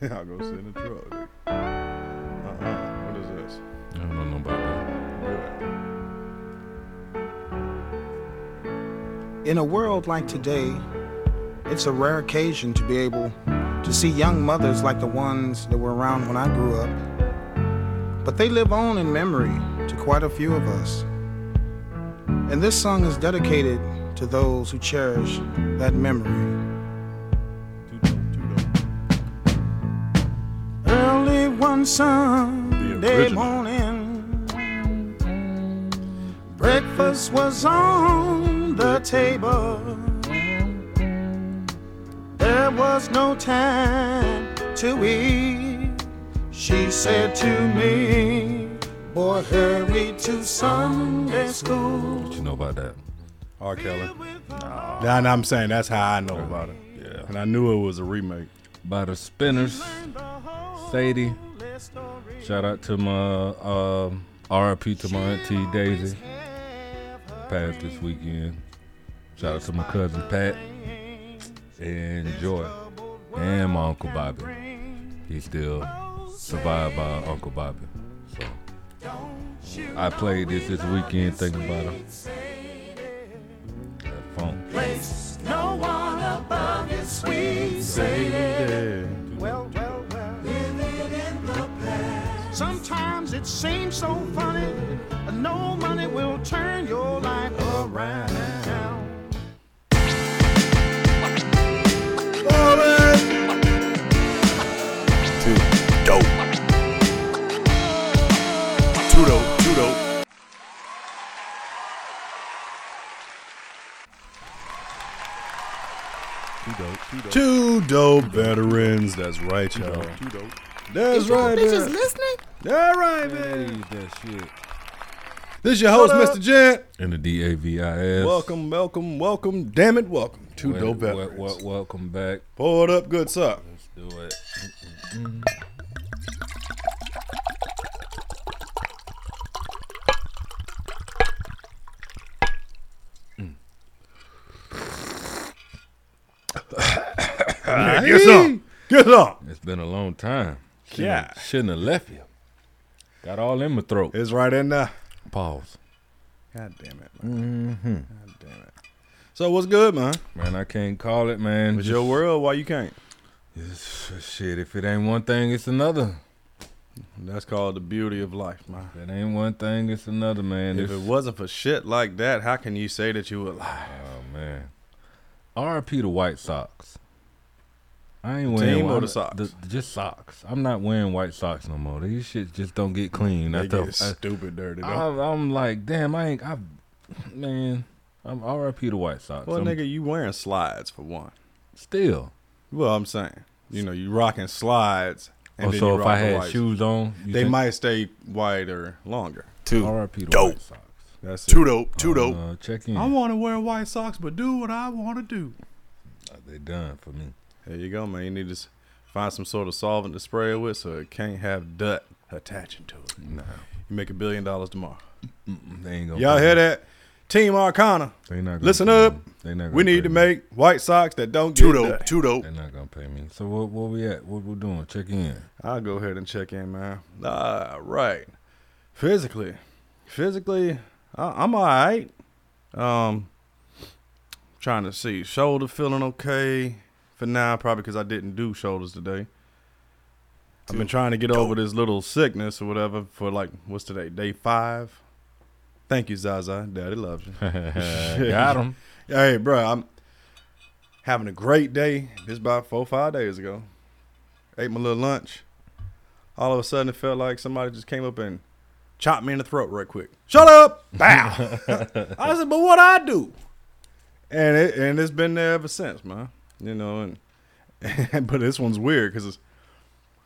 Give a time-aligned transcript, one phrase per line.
[0.10, 1.28] I'll go sit in the truck.
[1.46, 3.04] Uh-uh.
[3.04, 3.60] What is this?
[3.96, 4.90] I don't know about that.
[9.42, 9.48] Good.
[9.48, 10.74] In a world like today,
[11.66, 15.76] it's a rare occasion to be able to see young mothers like the ones that
[15.76, 18.24] were around when I grew up.
[18.24, 19.52] But they live on in memory
[19.86, 21.02] to quite a few of us.
[22.50, 23.80] And this song is dedicated
[24.16, 25.40] to those who cherish
[25.78, 26.59] that memory.
[31.90, 34.46] Sunday morning,
[36.56, 39.98] breakfast was on the table.
[42.38, 45.90] There was no time to eat.
[46.52, 48.68] She said to me,
[49.12, 52.20] Boy, hurry to Sunday school.
[52.20, 52.94] What you know about that?
[53.60, 53.74] R.
[53.74, 54.08] Kelly.
[54.48, 56.76] Nah, nah, I'm saying that's how I know about it.
[57.02, 57.24] Yeah.
[57.26, 58.46] And I knew it was a remake.
[58.84, 59.82] By the Spinners,
[60.92, 61.34] Sadie.
[62.42, 66.16] Shout out to my um, RIP to my auntie Daisy.
[67.48, 68.56] Passed this weekend.
[69.36, 70.56] Shout out to my cousin Pat
[71.78, 72.66] and Joy
[73.36, 74.44] and my uncle Bobby.
[75.28, 75.86] He still
[76.36, 77.86] survived by Uncle Bobby.
[78.38, 79.10] So
[79.96, 82.04] I played this this weekend thinking about him.
[84.02, 85.44] That funk.
[85.44, 88.99] No one above you, sweet Yeah.
[93.40, 94.70] It seems so funny.
[95.32, 98.28] No money will turn your life around.
[105.40, 105.54] Too
[106.04, 106.22] dope.
[109.10, 109.96] Too dope, too dope.
[116.64, 117.32] Too dope, too dope.
[117.32, 119.16] Two dope veterans.
[119.16, 119.94] That's right, y'all.
[119.94, 120.69] dope, too dope.
[120.92, 121.58] That's Is y'all right.
[121.58, 121.88] bitches there.
[121.88, 122.36] listening?
[122.66, 123.84] All right, right, man.
[123.90, 124.44] that shit.
[125.62, 126.30] This is your host, What?
[126.36, 126.40] Mr.
[126.40, 126.82] Gent.
[126.98, 128.24] And the D A V I S.
[128.26, 129.64] Welcome, welcome, welcome.
[129.70, 130.46] Damn it, welcome.
[130.56, 131.38] to Wel- dope wel- veterans.
[131.62, 132.40] wel- welcome back.
[132.56, 133.58] Pour it up, good sir.
[133.70, 134.34] Let's do it.
[135.14, 135.42] Mm.
[148.04, 148.62] Get some.
[148.88, 149.36] Get some.
[149.48, 150.58] It's been a long time.
[150.90, 151.22] Shouldn't Yeah.
[151.34, 152.22] have- Shouldn't have left you.
[153.22, 154.14] Got all in my throat.
[154.14, 154.90] It's right in there.
[155.30, 155.76] Pause.
[156.56, 157.78] God damn it, man.
[157.84, 157.94] Mm-hmm.
[157.94, 158.74] God damn it.
[159.34, 160.14] So what's good, man?
[160.34, 161.78] Man, I can't call it, man.
[161.78, 162.42] It's your world.
[162.42, 162.92] Why you can't?
[164.20, 166.16] Shit, if it ain't one thing, it's another.
[167.18, 168.90] That's called the beauty of life, man.
[168.94, 170.78] If it ain't one thing, it's another, man.
[170.78, 173.50] If It's- it wasn't for shit like that, how can you say that you were
[173.52, 173.88] alive?
[174.04, 174.70] Oh man.
[175.56, 176.98] RP the White Sox.
[178.22, 179.54] I ain't The wearing team or I'm the socks?
[179.68, 180.44] just socks.
[180.46, 182.00] I'm not wearing white socks no more.
[182.00, 183.52] These shit just don't get clean.
[183.52, 184.82] They After, get stupid dirty.
[184.82, 186.44] I'm, I'm like, damn, I ain't.
[186.44, 186.58] I,
[187.32, 187.84] man,
[188.24, 189.46] I'm RP the White socks.
[189.46, 191.30] well, I'm nigga, you wearing slides for one.
[191.74, 192.32] still.
[192.72, 195.30] Well, I'm saying, you know, you rocking slides.
[195.58, 196.50] And oh, then so you if I had whites.
[196.52, 199.46] shoes on, they think- might stay whiter longer.
[199.64, 199.84] Two.
[199.84, 200.52] RP the dope.
[200.54, 200.80] White Sox.
[201.22, 201.50] That's it.
[201.50, 201.96] Too dope.
[201.96, 202.36] Too dope.
[202.36, 202.96] Uh, check in.
[202.96, 205.52] I want to wear white socks, but do what I want to do.
[206.46, 207.32] they done for me.
[207.66, 208.24] There you go, man.
[208.24, 208.60] You need to
[209.12, 212.86] find some sort of solvent to spray it with so it can't have dirt attaching
[212.86, 213.18] to it.
[213.18, 213.42] Nah,
[213.88, 214.98] You make a billion dollars tomorrow.
[215.46, 216.20] they ain't gonna.
[216.20, 216.84] Y'all hear that?
[217.28, 218.12] Team Arcana.
[218.28, 219.12] They not gonna Listen pay up.
[219.14, 219.20] me.
[219.44, 220.14] They not We gonna need pay to me.
[220.14, 221.88] make white socks that don't Too get dope.
[221.90, 222.04] dirty.
[222.04, 222.42] Too dope.
[222.42, 223.24] They're not gonna pay me.
[223.30, 223.68] So what?
[223.70, 224.24] Where we at?
[224.24, 224.84] What we doing?
[224.86, 225.36] Check in.
[225.62, 226.98] I'll go ahead and check in, man.
[227.24, 228.26] All right.
[228.94, 229.54] Physically,
[230.06, 230.78] physically,
[231.14, 232.10] I, I'm all right.
[232.74, 233.28] Um,
[234.60, 236.76] trying to see shoulder feeling okay
[237.20, 239.26] for now, probably because I didn't do shoulders today.
[240.70, 244.08] I've been trying to get over this little sickness or whatever for like what's today,
[244.08, 245.02] day five.
[245.86, 246.66] Thank you, Zaza.
[246.72, 247.34] Daddy loves you.
[247.40, 248.76] Got him.
[249.06, 249.84] Hey, bro, I'm
[251.02, 252.10] having a great day.
[252.26, 253.64] This about four, five days ago.
[254.56, 255.42] Ate my little lunch.
[256.38, 258.38] All of a sudden, it felt like somebody just came up and
[258.98, 260.10] chopped me in the throat real quick.
[260.26, 260.86] Shut up!
[260.92, 261.34] Bow!
[262.18, 263.32] I said, but what I do?
[264.30, 266.28] And it and it's been there ever since, man.
[266.60, 267.18] You know, and
[268.26, 269.38] but this one's weird because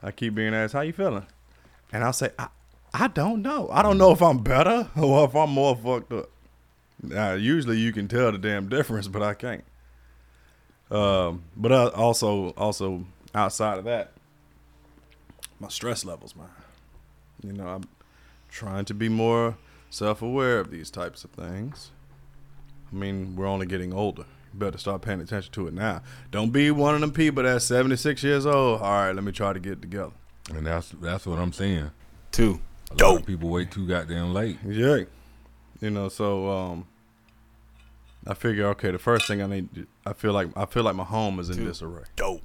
[0.03, 1.27] I keep being asked, "How you feeling?"
[1.93, 2.49] And I'll say, "I,
[2.93, 3.69] I don't know.
[3.71, 6.31] I don't know if I'm better or if I'm more fucked up."
[7.03, 9.65] Now, usually you can tell the damn difference, but I can't.
[10.91, 13.05] Um, but uh, also, also
[13.35, 14.13] outside of that,
[15.61, 16.49] my stress levels, man.
[17.43, 17.85] You know, I'm
[18.49, 19.57] trying to be more
[19.91, 21.91] self-aware of these types of things.
[22.93, 24.25] I mean, we're only getting older.
[24.59, 26.03] Better start paying attention to it now.
[26.31, 28.81] Don't be one of them people that's 76 years old.
[28.81, 30.13] All right, let me try to get it together.
[30.55, 31.91] And that's that's what I'm saying.
[32.33, 32.61] Two.
[32.91, 34.59] A lot of people wait too goddamn late.
[34.67, 35.05] Yeah.
[35.81, 36.87] You know, so um
[38.27, 41.05] I figure okay, the first thing I need I feel like I feel like my
[41.05, 42.05] home is in disarray.
[42.17, 42.43] Dope.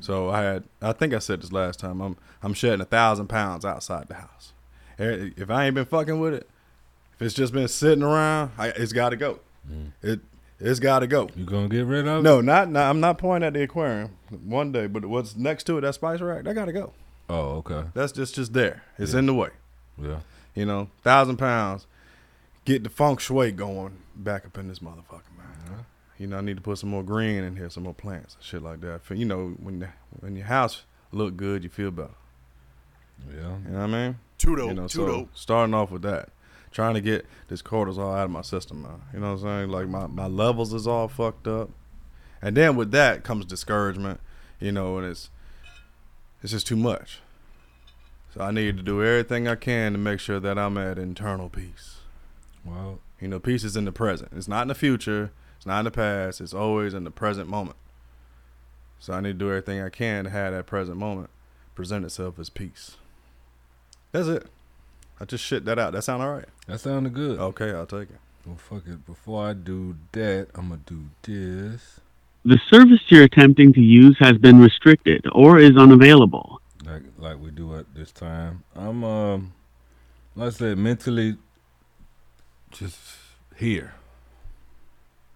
[0.00, 2.00] So I had I think I said this last time.
[2.00, 4.52] I'm I'm shedding a thousand pounds outside the house.
[4.98, 6.48] Eh, If I ain't been fucking with it,
[7.14, 9.40] if it's just been sitting around, I, it's got to go.
[10.02, 10.20] It
[10.60, 11.28] it's got to go.
[11.34, 12.22] You gonna get rid of it?
[12.22, 15.78] No, not, not I'm not pointing at the aquarium one day, but what's next to
[15.78, 16.92] it, that spice rack, that got to go.
[17.28, 17.84] Oh, okay.
[17.94, 18.82] That's just just there.
[18.98, 19.50] It's in the way.
[20.00, 20.20] Yeah.
[20.54, 21.86] You know, thousand pounds,
[22.64, 25.86] get the feng shui going back up in this motherfucker, man.
[26.18, 28.44] You know, I need to put some more green in here, some more plants and
[28.44, 29.00] shit like that.
[29.08, 32.10] You know, when the, when your house look good, you feel better.
[33.28, 33.56] Yeah.
[33.64, 34.18] You know what I mean?
[34.36, 34.68] Too dope.
[34.68, 35.28] You know, too so dope.
[35.34, 36.28] starting off with that,
[36.70, 39.02] trying to get this cortisol out of my system, man.
[39.12, 39.70] You know what I'm saying?
[39.70, 41.70] Like my, my levels is all fucked up,
[42.40, 44.20] and then with that comes discouragement.
[44.60, 45.30] You know, and it's
[46.42, 47.20] it's just too much.
[48.34, 51.48] So I need to do everything I can to make sure that I'm at internal
[51.48, 51.96] peace.
[52.64, 54.32] Well, You know, peace is in the present.
[54.36, 55.32] It's not in the future.
[55.56, 56.40] It's not in the past.
[56.40, 57.76] It's always in the present moment.
[58.98, 61.30] So I need to do everything I can to have that present moment
[61.74, 62.96] present itself as peace.
[64.12, 64.46] That's it.
[65.20, 65.92] I just shit that out.
[65.92, 66.48] That sound all right?
[66.66, 67.38] that sounded good.
[67.38, 68.20] Okay, I'll take it.
[68.46, 69.04] Well, fuck it.
[69.04, 72.00] Before I do that, I'm gonna do this.
[72.44, 76.60] The service you're attempting to use has been restricted or is unavailable.
[76.86, 78.64] like like we do at this time.
[78.74, 79.52] I'm um
[80.36, 81.36] like I said, mentally
[82.70, 82.98] just
[83.56, 83.92] here.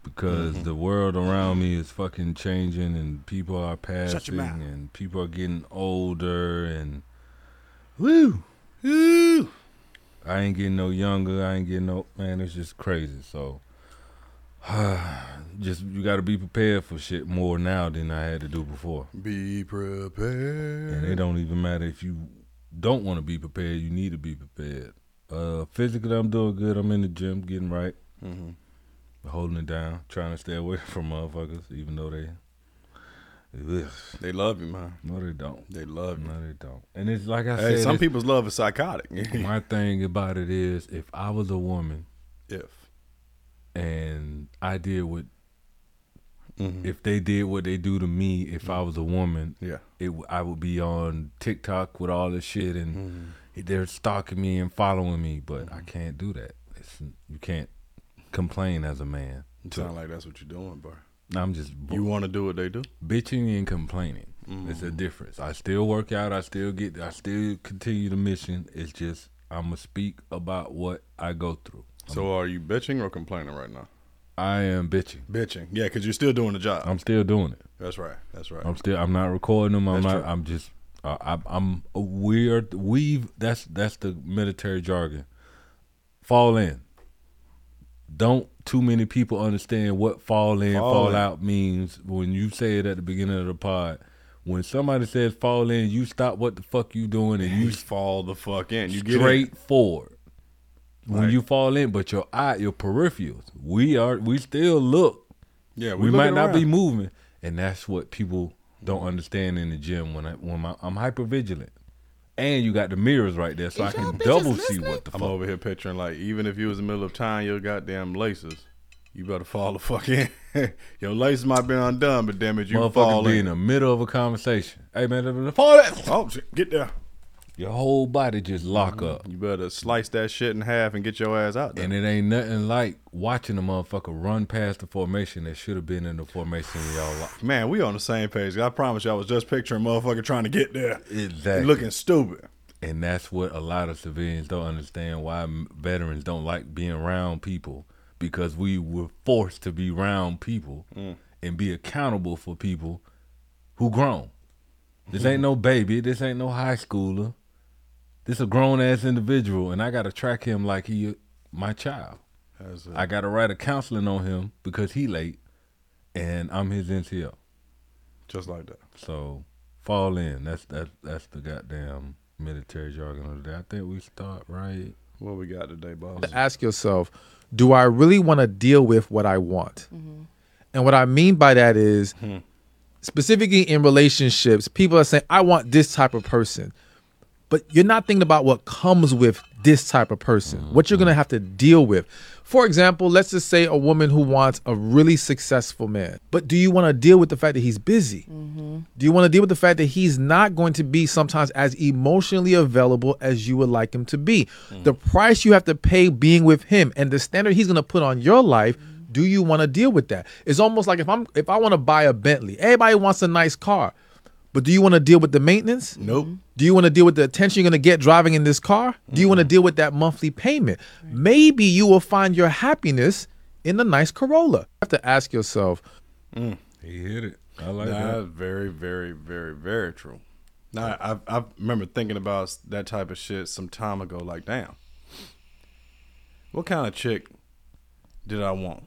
[0.02, 5.28] Because the world around me is fucking changing and people are passing and people are
[5.28, 7.02] getting older and
[7.98, 8.42] woo
[8.82, 9.48] woo
[10.26, 13.20] I ain't getting no younger, I ain't getting no man, it's just crazy.
[13.22, 13.60] So
[15.60, 19.06] just you gotta be prepared for shit more now than I had to do before.
[19.20, 20.94] Be prepared.
[20.94, 22.28] And it don't even matter if you
[22.78, 23.80] don't want to be prepared.
[23.80, 24.94] You need to be prepared.
[25.30, 26.76] Uh, physically, I'm doing good.
[26.76, 28.50] I'm in the gym, getting right, hmm
[29.28, 32.28] holding it down, trying to stay away from motherfuckers, even though they,
[33.56, 33.90] ugh,
[34.20, 34.94] They love you, man.
[35.02, 35.68] no, they don't.
[35.70, 36.28] They love you.
[36.28, 36.82] No, they don't.
[36.94, 39.10] And it's like I Hey, said, some people's love is psychotic.
[39.34, 42.06] my thing about it is, if I was a woman
[42.48, 42.70] if.
[43.74, 45.24] and I did what,
[46.58, 46.84] Mhm.
[46.84, 49.78] if they did what they do to me, if I was a woman, Yeah.
[49.98, 53.60] it I would be on TikTok with all this shit and Mm-hmm.
[53.66, 56.54] they're stalking me and following me, but I can't do that.
[56.76, 57.68] It's, you can't
[58.30, 59.44] complain as a man.
[59.64, 60.92] It sound like that's what you're doing, bro.
[61.34, 62.82] I'm just You want to do what they do?
[63.04, 64.26] bitching and complaining.
[64.46, 64.86] It's Mm-hmm.
[64.86, 65.40] a difference.
[65.40, 66.30] I still work out.
[66.32, 66.98] I still get.
[67.00, 68.68] I still continue the mission.
[68.74, 71.84] It's just I'm gonna speak about what I go through.
[72.08, 73.88] So are you bitching or complaining right now?
[74.36, 75.22] I am bitching.
[75.32, 75.68] Bitching.
[75.72, 76.82] Yeah, because you're still doing the job.
[76.84, 77.62] I'm still doing it.
[77.78, 78.16] that's right.
[78.34, 78.66] That's right.
[78.66, 78.98] I'm still.
[78.98, 79.88] I'm not recording them.
[79.88, 80.20] I'm That's not.
[80.20, 80.30] true.
[80.30, 80.70] I'm just.
[81.02, 81.82] Uh, I, I'm.
[81.94, 82.66] We are.
[82.74, 83.32] We've.
[83.38, 85.24] That's that's the military jargon.
[86.22, 86.82] Fall in.
[88.16, 92.78] Don't too many people understand what fall in, Fall fall, out means when you say
[92.78, 93.98] it at the beginning of the pod.
[94.44, 97.72] When somebody says fall in, you stop what the fuck you doing and you you
[97.72, 98.90] fall the fuck in.
[98.90, 99.54] You get straight in.
[99.54, 100.16] forward.
[101.06, 105.26] When you fall in, but your eye, your peripherals, we are we still look
[105.76, 107.10] Yeah, we, we, might not be moving,
[107.42, 110.14] and that's what people don't understand in the gym.
[110.14, 111.72] When I when my, I'm hyper vigilant,
[112.36, 115.14] and you got the mirrors right there, so I can double see what the fuck.
[115.14, 115.28] I'm fuck.
[115.30, 118.14] over here picturing like even if you was in the middle of tying your goddamn
[118.14, 118.64] laces,
[119.12, 120.28] you better fall the fuck in.
[121.00, 123.44] your laces might be undone, but damn it, you fall Motherfucker be in in.
[123.46, 124.82] the middle of a conversation.
[124.92, 126.08] Hey man, fall that.
[126.08, 126.90] Oh, shit, get there.
[127.56, 129.04] Your whole body just lock Mm-hmm.
[129.14, 131.84] up, You better slice that shit in half and get your ass out there.
[131.84, 135.86] and it ain't nothing like watching a motherfucker run past the formation that should have
[135.86, 137.14] been in the formation y'all.
[137.20, 137.42] Like.
[137.44, 138.58] Man, we on the same page.
[138.58, 141.64] I promise you, I was just picturing motherfucker trying to get there, Exactly.
[141.64, 142.48] looking stupid.
[142.82, 145.46] And that's what a lot of civilians don't understand why
[145.78, 147.86] veterans don't like being around people
[148.18, 150.84] because we were forced to be around people
[151.40, 153.00] and be accountable for people
[153.76, 154.30] who grown.
[155.10, 156.00] This ain't no baby.
[156.00, 157.34] This ain't no high schooler.
[158.24, 161.14] This a grown ass individual, and I gotta track him like he
[161.52, 162.18] my child.
[162.58, 162.92] That's it.
[162.94, 165.38] I gotta write a counseling on him because he late,
[166.14, 167.34] and I'm his NCO.
[168.28, 168.80] just like that.
[168.96, 169.44] So
[169.82, 170.44] fall in.
[170.44, 173.56] That's that's that's the goddamn military jargon of the day.
[173.56, 174.94] I think we start right.
[175.18, 176.22] What we got today, boss?
[176.22, 177.10] to ask yourself,
[177.54, 179.88] do I really want to deal with what I want?
[179.94, 180.22] Mm-hmm.
[180.72, 182.38] And what I mean by that is hmm.
[183.00, 186.72] specifically in relationships, people are saying, I want this type of person.
[187.48, 191.14] But you're not thinking about what comes with this type of person, what you're gonna
[191.14, 192.06] have to deal with.
[192.44, 196.56] For example, let's just say a woman who wants a really successful man, but do
[196.58, 198.26] you want to deal with the fact that he's busy?
[198.30, 198.80] Mm-hmm.
[198.98, 201.50] Do you want to deal with the fact that he's not going to be sometimes
[201.52, 204.46] as emotionally available as you would like him to be?
[204.68, 204.84] Mm.
[204.84, 207.82] The price you have to pay being with him and the standard he's going to
[207.82, 209.04] put on your life, mm-hmm.
[209.10, 210.26] do you want to deal with that?
[210.44, 213.28] It's almost like if I'm if I want to buy a Bentley, everybody wants a
[213.28, 213.94] nice car.
[214.54, 215.96] But do you want to deal with the maintenance?
[215.96, 216.28] Nope.
[216.56, 218.60] Do you want to deal with the attention you're going to get driving in this
[218.60, 218.94] car?
[219.12, 220.80] Do you want to deal with that monthly payment?
[221.02, 223.26] Maybe you will find your happiness
[223.64, 224.60] in a nice Corolla.
[224.60, 225.82] You have to ask yourself,
[226.36, 226.56] mm.
[226.80, 227.38] He hit it.
[227.58, 228.12] I like Nah, that.
[228.12, 230.20] That's very, very, very, very true.
[230.72, 234.18] Now, I, I remember thinking about that type of shit some time ago.
[234.18, 234.76] Like, damn,
[236.52, 237.28] what kind of chick
[238.26, 238.84] did I want?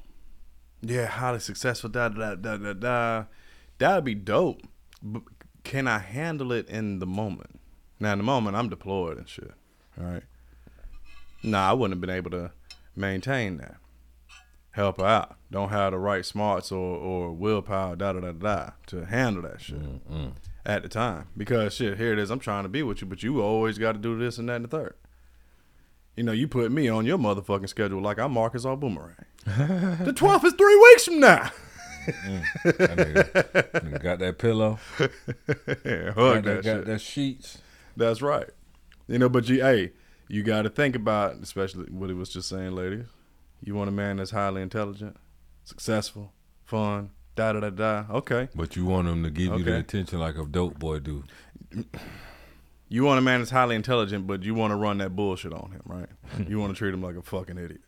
[0.82, 1.90] Yeah, highly successful.
[1.90, 3.24] Da da da da da.
[3.80, 4.62] That'd be dope.
[5.68, 7.60] Can I handle it in the moment?
[8.00, 9.52] Now, in the moment, I'm deployed and shit.
[10.00, 10.24] All right.
[11.44, 12.52] Nah, I wouldn't have been able to
[12.96, 13.76] maintain that.
[14.72, 15.36] Help her out.
[15.52, 19.60] Don't have the right smarts or, or willpower, da da da da, to handle that
[19.60, 20.32] shit mm, mm.
[20.66, 21.28] at the time.
[21.36, 22.32] Because shit, here it is.
[22.32, 24.56] I'm trying to be with you, but you always got to do this and that
[24.56, 24.96] and the third.
[26.16, 29.26] You know, you put me on your motherfucking schedule like I'm Marcus or Boomerang.
[29.46, 31.52] the 12th is three weeks from now.
[32.08, 32.44] Mm.
[32.64, 34.80] That nigga- nigga got that pillow.
[34.98, 37.60] Got hug that, that, got that sheets.
[37.96, 38.48] That's right.
[39.08, 39.92] You know, but you, hey,
[40.28, 43.06] you got to think about, especially what he was just saying, ladies.
[43.64, 45.18] You want a man that's highly intelligent,
[45.64, 46.32] successful,
[46.64, 48.06] fun, da da da da.
[48.12, 48.50] Okay.
[48.54, 51.24] But you want him to give you the attention like a dope boy do.
[52.90, 55.72] You want a man that's highly intelligent, but you want to run that bullshit on
[55.72, 56.08] him, right?
[56.48, 57.82] you want to treat him like a fucking idiot.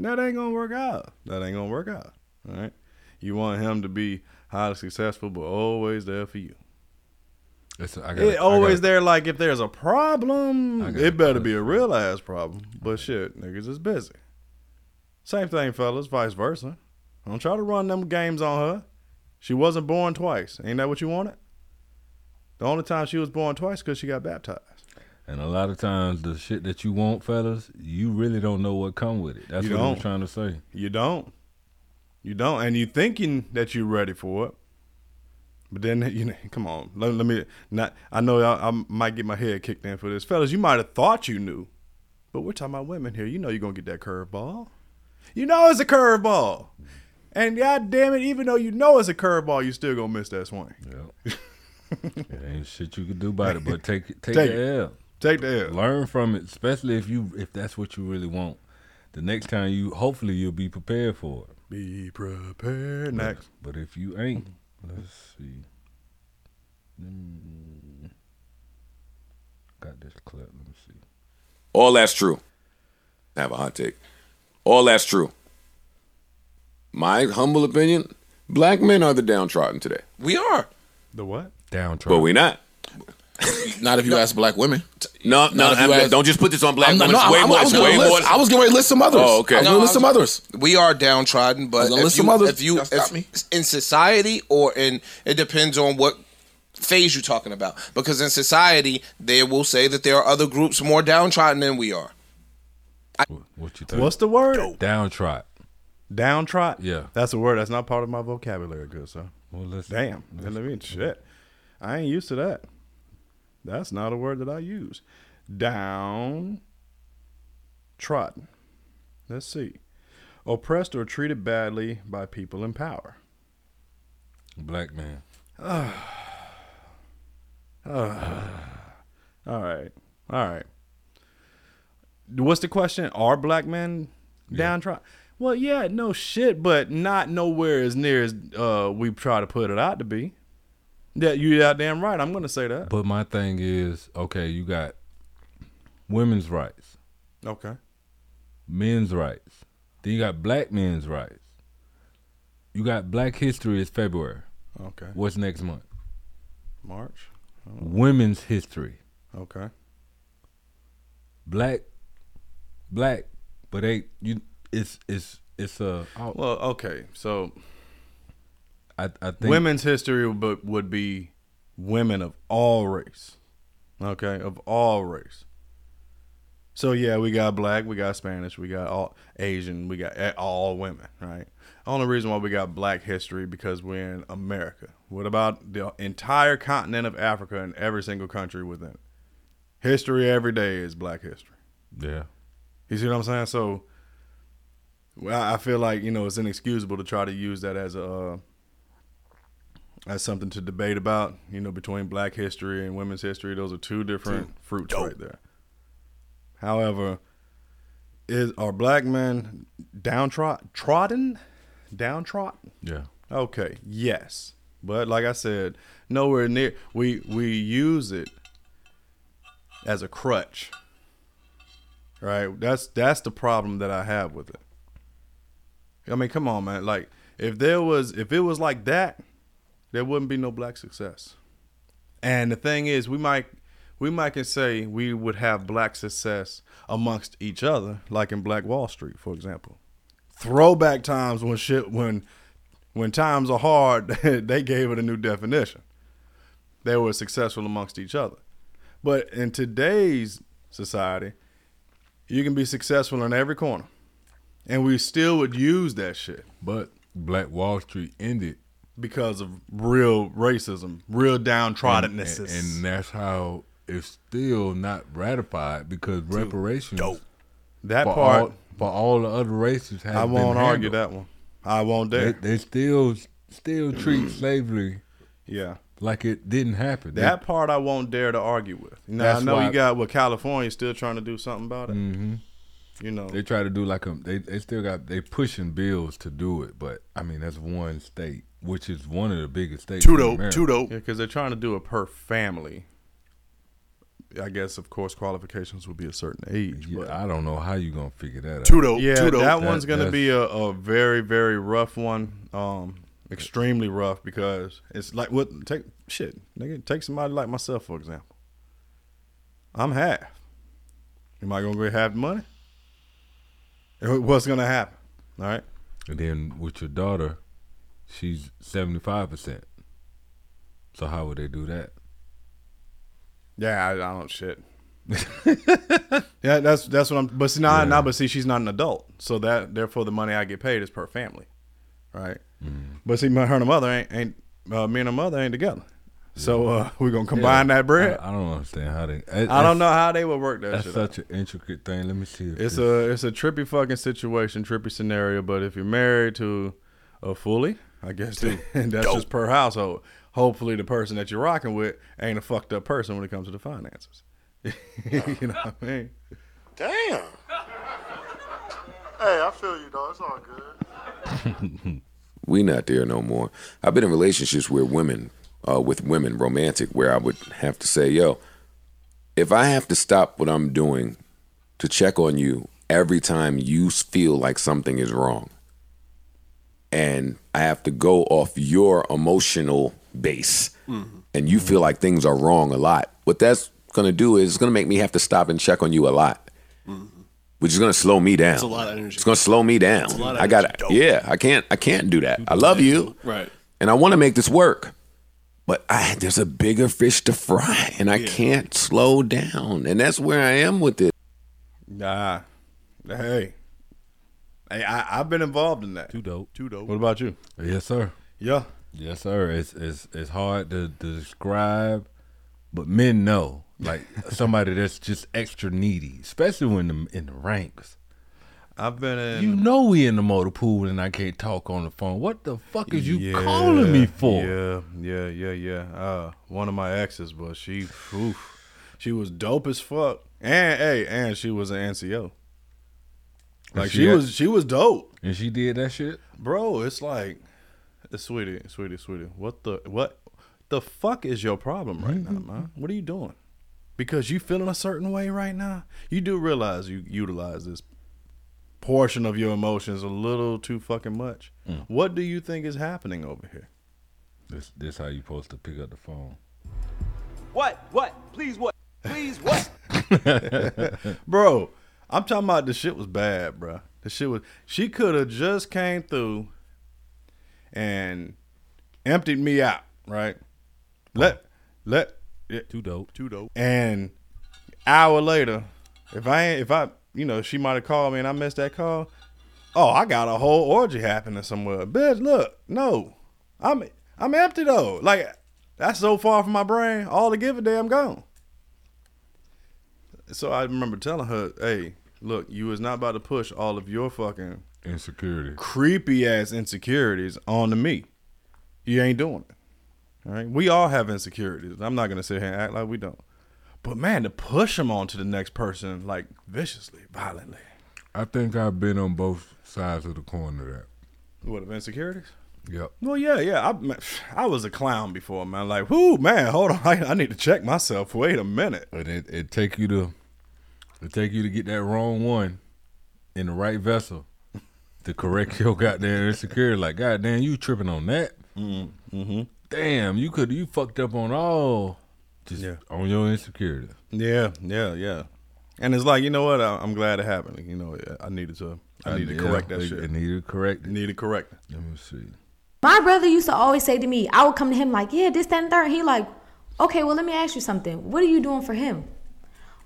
[0.00, 1.12] That ain't gonna work out.
[1.26, 2.12] That ain't gonna work out.
[2.48, 2.72] All right.
[3.22, 6.54] You want him to be highly successful, but always there for you.
[7.78, 8.94] It's, I got It always there.
[8.94, 9.00] there.
[9.00, 12.62] Like if there's a problem, it better be a real ass problem.
[12.80, 14.12] But shit, niggas is busy.
[15.24, 16.06] Same thing, fellas.
[16.06, 16.76] Vice versa.
[17.26, 18.84] Don't try to run them games on her.
[19.38, 20.60] She wasn't born twice.
[20.64, 21.34] Ain't that what you wanted?
[22.58, 24.60] The only time she was born twice because she got baptized.
[25.26, 28.74] And a lot of times, the shit that you want, fellas, you really don't know
[28.74, 29.48] what come with it.
[29.48, 30.56] That's You what I'm trying to say.
[30.72, 31.32] You don't.
[32.22, 34.54] You don't, and you thinking that you're ready for it.
[35.72, 36.90] But then you know, come on.
[36.94, 37.94] Let, let me not.
[38.12, 40.52] I know I, I might get my head kicked in for this, fellas.
[40.52, 41.66] You might have thought you knew,
[42.32, 43.26] but we're talking about women here.
[43.26, 44.68] You know you're gonna get that curveball.
[45.34, 46.66] You know it's a curveball,
[47.32, 50.28] and god damn it, even though you know it's a curveball, you still gonna miss
[50.28, 50.74] that swing.
[51.24, 51.38] Yep.
[52.28, 54.78] it ain't shit you can do about it, but take take, Take the it.
[54.80, 54.92] L.
[55.20, 55.74] Take the L.
[55.74, 58.58] Learn from it, especially if you if that's what you really want.
[59.12, 61.56] The next time you, hopefully, you'll be prepared for it.
[61.72, 63.14] Be prepared.
[63.14, 63.48] Next.
[63.62, 64.46] But if you ain't,
[64.86, 65.64] let's see.
[67.02, 68.10] Mm.
[69.80, 70.50] Got this clip.
[70.54, 70.92] Let me see.
[71.72, 72.40] All that's true.
[73.38, 73.96] I have a hot take.
[74.64, 75.32] All that's true.
[76.92, 78.14] My humble opinion,
[78.50, 80.02] black men are the downtrodden today.
[80.18, 80.68] We are.
[81.14, 81.52] The what?
[81.70, 82.18] Downtrodden.
[82.18, 82.60] But we not.
[83.80, 84.82] Not if you ask black women.
[85.24, 87.12] No, no, Not if ask- don't just put this on black I'm women.
[87.12, 87.58] no, way I'm- more.
[87.58, 88.20] I was gonna way list- more.
[88.32, 89.20] I was getting ready to list some others.
[89.24, 89.56] Oh, okay.
[89.56, 90.42] I was No, gonna list some others.
[90.58, 92.48] We are downtrodden, but gonna if list you, some others.
[92.50, 93.26] if you if, me.
[93.52, 96.16] in society or in it depends on what
[96.74, 97.76] phase you're talking about.
[97.94, 101.92] Because in society, they will say that there are other groups more downtrodden than we
[101.92, 102.10] are.
[103.28, 104.02] What, what you think?
[104.02, 104.56] What's the word?
[104.80, 105.42] Downtrot.
[106.12, 106.84] Downtrodden.
[106.84, 107.04] Yeah.
[107.12, 107.58] That's a word.
[107.58, 109.26] That's not part of my vocabulary, good sir.
[109.50, 110.24] Well, let's Damn.
[110.40, 111.22] let's- I mean, shit.
[111.80, 112.62] I ain't used to that.
[113.64, 115.02] That's not a word that I use.
[115.54, 116.60] Down.
[117.98, 118.48] Trodden.
[119.28, 119.76] Let's see.
[120.44, 123.16] Oppressed or treated badly by people in power.
[124.56, 125.22] Black man.
[125.64, 125.92] All
[129.46, 129.92] right.
[130.30, 130.66] All right.
[132.28, 133.10] What's the question?
[133.10, 134.08] Are black men
[134.52, 135.02] downtrodden?
[135.38, 139.70] Well, yeah, no shit, but not nowhere as near as uh, we try to put
[139.70, 140.34] it out to be.
[141.14, 142.18] Yeah, you goddamn right.
[142.20, 142.88] I'm gonna say that.
[142.88, 144.94] But my thing is, okay, you got
[146.08, 146.96] women's rights,
[147.44, 147.74] Okay.
[148.68, 149.64] men's rights.
[150.02, 151.38] Then you got black men's rights.
[152.74, 154.40] You got Black History is February.
[154.80, 155.08] Okay.
[155.12, 155.84] What's next month?
[156.82, 157.28] March.
[157.66, 158.94] Women's history.
[159.36, 159.68] Okay.
[161.46, 161.80] Black,
[162.90, 163.24] black,
[163.70, 164.40] but they you.
[164.72, 166.06] It's it's it's a.
[166.16, 167.04] I, Well, okay.
[167.12, 167.52] So
[169.02, 171.32] I, I think women's history would would be
[171.76, 173.36] women of all race.
[174.00, 175.44] Okay, of all race.
[176.74, 180.78] So yeah, we got black, we got Spanish, we got all Asian, we got all
[180.78, 181.46] women, right?
[181.86, 184.88] Only reason why we got black history because we're in America.
[185.08, 189.00] What about the entire continent of Africa and every single country within it?
[189.80, 191.56] History every day is black history.
[191.98, 192.24] Yeah.
[192.88, 193.46] You see what I'm saying?
[193.46, 193.82] So,
[195.16, 198.04] well, I feel like you know it's inexcusable to try to use that as a
[198.04, 198.36] uh,
[200.06, 201.36] as something to debate about.
[201.50, 205.38] You know, between Black history and women's history, those are two different fruits right there.
[206.58, 207.18] However,
[208.28, 209.66] is are black men
[210.00, 211.38] downtrodden, trodden,
[211.94, 212.70] downtrodden?
[212.80, 213.02] Yeah.
[213.30, 215.76] Okay, yes, but like I said,
[216.08, 216.74] nowhere near.
[216.94, 218.28] We we use it
[219.86, 220.70] as a crutch,
[222.20, 222.48] right?
[222.60, 224.60] That's that's the problem that I have with it.
[226.06, 226.84] I mean, come on, man.
[226.84, 229.20] Like, if there was, if it was like that,
[229.92, 231.36] there wouldn't be no black success.
[232.22, 233.46] And the thing is, we might,
[233.98, 238.64] we might can say we would have black success amongst each other, like in Black
[238.64, 239.78] Wall Street, for example.
[240.36, 242.24] Throwback times when shit, when,
[242.92, 245.82] when times are hard, they gave it a new definition.
[246.84, 248.36] They were successful amongst each other.
[249.04, 251.32] But in today's society,
[252.28, 253.84] you can be successful in every corner.
[254.66, 258.58] And we still would use that shit But Black Wall Street ended.
[258.98, 262.38] Because of real racism, real And, downtroddenness.
[262.38, 267.20] and, and that's how it's still not ratified because reparations
[267.84, 271.26] that for part, all, for all the other races have I won't argue that one.
[271.64, 272.32] I won't dare.
[272.32, 273.14] they still
[273.50, 275.02] still treat slavery
[275.46, 275.76] yeah.
[276.00, 277.14] like it didn't happen.
[277.14, 278.98] That part I won't dare to argue with.
[279.08, 281.94] Now I know you got what California still trying to do something about it.
[281.94, 282.34] hmm
[283.00, 286.16] You know, They try to do like a they they still got they pushing bills
[286.18, 289.82] to do it, but I mean that's one state, which is one of the biggest
[289.84, 290.04] states.
[290.04, 290.50] Too in dope.
[290.52, 290.90] Too dope.
[290.90, 292.86] Yeah, because they're trying to do it per family.
[294.42, 296.86] I guess, of course, qualifications would be a certain age.
[296.88, 298.82] Yeah, but I don't know how you're gonna figure that Too out.
[298.82, 299.00] dope.
[299.02, 299.40] yeah, Too dope.
[299.42, 302.32] that That- one's gonna that's- be a, a very, very rough one.
[302.54, 302.94] Um,
[303.30, 306.84] extremely rough because it's like what take shit, nigga.
[306.84, 308.36] Take somebody like myself for example.
[309.74, 310.20] I'm half.
[311.42, 312.42] Am I gonna get half the money?
[314.00, 314.96] What's gonna happen?
[315.38, 315.62] All right.
[316.08, 317.38] And then with your daughter,
[318.12, 319.64] she's seventy five percent.
[320.94, 321.90] So how would they do that?
[323.56, 324.62] Yeah, I, I don't shit.
[326.42, 327.26] yeah, that's that's what I'm.
[327.26, 327.84] But see, now, Yeah.
[327.84, 330.82] now, but see, she's not an adult, so that therefore the money I get paid
[330.82, 331.46] is per family,
[332.12, 332.38] right?
[332.64, 332.96] Mm-hmm.
[333.04, 335.52] But see, my her and her mother ain't ain't uh, me and her mother ain't
[335.52, 335.82] together,
[336.36, 338.18] so uh, we're gonna combine that bread.
[338.20, 339.22] I, I don't understand how they.
[339.32, 340.96] I, don't know how they would work that That's shit.
[340.96, 341.14] out.
[341.14, 342.06] such an intricate thing.
[342.06, 342.44] Let me see.
[342.44, 345.42] It's this- a it's a trippy fucking situation, trippy scenario.
[345.42, 346.74] But if you're married to
[347.24, 348.60] a fully, I guess and
[348.92, 350.02] that's just per household.
[350.32, 353.46] Hopefully, the person that you're rocking with ain't a fucked up person when it comes
[353.46, 354.22] to the finances.
[354.64, 354.72] you
[355.48, 356.10] know what I mean?
[356.76, 357.24] Damn.
[359.18, 360.10] Hey, I feel you, though.
[360.10, 362.02] It's all good.
[362.46, 363.50] we not there no more.
[363.82, 365.30] I've been in relationships where women,
[365.68, 368.38] uh, with women, romantic, where I would have to say, "Yo,
[369.36, 371.16] if I have to stop what I'm doing
[371.78, 375.50] to check on you every time you feel like something is wrong,
[376.92, 381.20] and I have to go off your emotional base, mm-hmm.
[381.34, 384.58] and you feel like things are wrong a lot, what that's gonna do is it's
[384.58, 386.50] gonna make me have to stop and check on you a lot."
[386.86, 387.06] Mm-hmm.
[387.58, 388.54] Which is gonna slow me down.
[388.54, 389.14] It's a lot of energy.
[389.14, 390.06] It's gonna slow me down.
[390.06, 390.84] a lot of I got energy.
[390.88, 391.64] to Yeah, I can't.
[391.70, 392.40] I can't do that.
[392.48, 393.48] I love you Right.
[393.80, 394.94] and I want to make this work.
[395.64, 399.86] But I, there's a bigger fish to fry, and I can't slow down.
[399.86, 401.14] And that's where I am with it.
[401.86, 402.40] Nah.
[403.06, 403.54] Hey.
[404.72, 406.10] Hey, I, I've been involved in that.
[406.10, 406.52] too dope.
[406.54, 406.88] Too dope.
[406.88, 407.36] What about you?
[407.60, 408.12] Yes, sir.
[408.38, 408.64] Yeah.
[408.92, 409.50] Yes, sir.
[409.50, 412.08] It's it's it's hard to, to describe,
[412.72, 413.64] but men know.
[413.78, 417.96] Like somebody that's just extra needy, especially when the, in the ranks.
[418.78, 419.42] I've been in.
[419.42, 422.20] You know we in the motor pool and I can't talk on the phone.
[422.20, 424.42] What the fuck is you Yeah, calling me for?
[424.42, 425.82] Yeah, yeah, yeah, yeah.
[425.94, 428.58] Uh, one of my exes, but she, oof,
[428.98, 432.30] she was dope as fuck, and hey, and she was an NCO.
[433.74, 436.20] Like she she had- was, she was dope, And she did that shit.
[436.38, 436.82] bro.
[436.82, 437.38] It's like,
[438.16, 439.30] sweetie, sweetie, sweetie.
[439.36, 440.18] What the what
[440.68, 442.34] the fuck is your problem right mm-hmm.
[442.46, 442.70] now, man?
[442.74, 443.34] What are you doing?
[443.96, 445.84] Because you feeling a certain way right now.
[446.10, 447.82] You do realize you utilize this
[448.80, 451.52] portion of your emotions a little too fucking much.
[451.68, 451.84] Mm.
[451.88, 453.68] What do you think is happening over here?
[454.48, 456.36] This this how you supposed to pick up the phone.
[457.52, 457.86] What?
[457.92, 458.14] What?
[458.32, 458.74] Please what?
[459.02, 459.70] Please what?
[461.26, 461.70] bro.
[462.12, 463.80] I'm talking about the shit was bad, bro.
[464.02, 464.42] The shit was.
[464.66, 466.48] She could have just came through
[467.72, 468.34] and
[469.06, 470.36] emptied me out, right?
[471.14, 471.44] Let
[471.84, 472.16] let
[472.48, 473.12] yeah, Too dope.
[473.12, 473.50] too dope.
[473.56, 474.10] And
[474.86, 475.64] hour later,
[476.12, 478.56] if I ain't, if I you know she might have called me and I missed
[478.56, 479.08] that call.
[479.74, 481.86] Oh, I got a whole orgy happening somewhere.
[481.86, 483.16] Bitch, look, no,
[483.58, 483.84] I'm
[484.18, 484.96] I'm empty though.
[485.02, 485.34] Like
[485.78, 487.06] that's so far from my brain.
[487.06, 488.24] All to give a damn gone.
[490.30, 493.88] so I remember telling her, "Hey, look, you is not about to push all of
[493.88, 495.54] your fucking Insecurity.
[495.56, 498.04] creepy ass insecurities onto me.
[498.84, 499.54] You ain't doing it.
[500.28, 500.48] All right.
[500.48, 501.76] We all have insecurities.
[501.80, 503.18] I'm not gonna sit here and act like we don't.
[503.82, 507.58] But man, to push them onto the next person like viciously, violently.
[508.14, 510.84] I think I've been on both sides of the coin of that.
[511.42, 512.30] What of insecurities?
[512.70, 512.92] Yep.
[513.00, 513.68] Well, yeah, yeah.
[513.68, 513.98] I, man,
[514.36, 515.66] I was a clown before, man.
[515.66, 516.80] Like, whoo, man, hold on.
[516.84, 518.14] I, I need to check myself.
[518.14, 518.86] Wait a minute.
[518.92, 520.14] But it it take you to
[521.02, 522.58] it take you to get that wrong one
[523.34, 524.26] in the right vessel
[525.04, 526.76] to correct your goddamn insecurity.
[526.76, 528.32] Like, goddamn, you tripping on that?
[528.56, 529.42] Mm-hmm.
[529.70, 531.98] Damn, you could you fucked up on all
[532.44, 532.76] just Yeah.
[532.90, 533.88] on your insecurity.
[534.10, 535.22] Yeah, yeah, yeah.
[535.78, 536.60] And it's like, you know what?
[536.60, 537.66] I, I'm glad it happened.
[537.66, 538.78] You know, I needed to.
[539.04, 539.98] I need to yeah, correct that it, shit.
[540.04, 540.86] It needed to correct.
[540.86, 540.90] it.
[540.92, 541.52] need to correct.
[541.52, 541.58] it.
[541.74, 542.22] Let me see.
[542.82, 545.30] My brother used to always say to me, I would come to him like, yeah,
[545.30, 545.90] this, that, and third.
[545.90, 546.28] He like,
[546.78, 548.10] okay, well, let me ask you something.
[548.10, 549.04] What are you doing for him?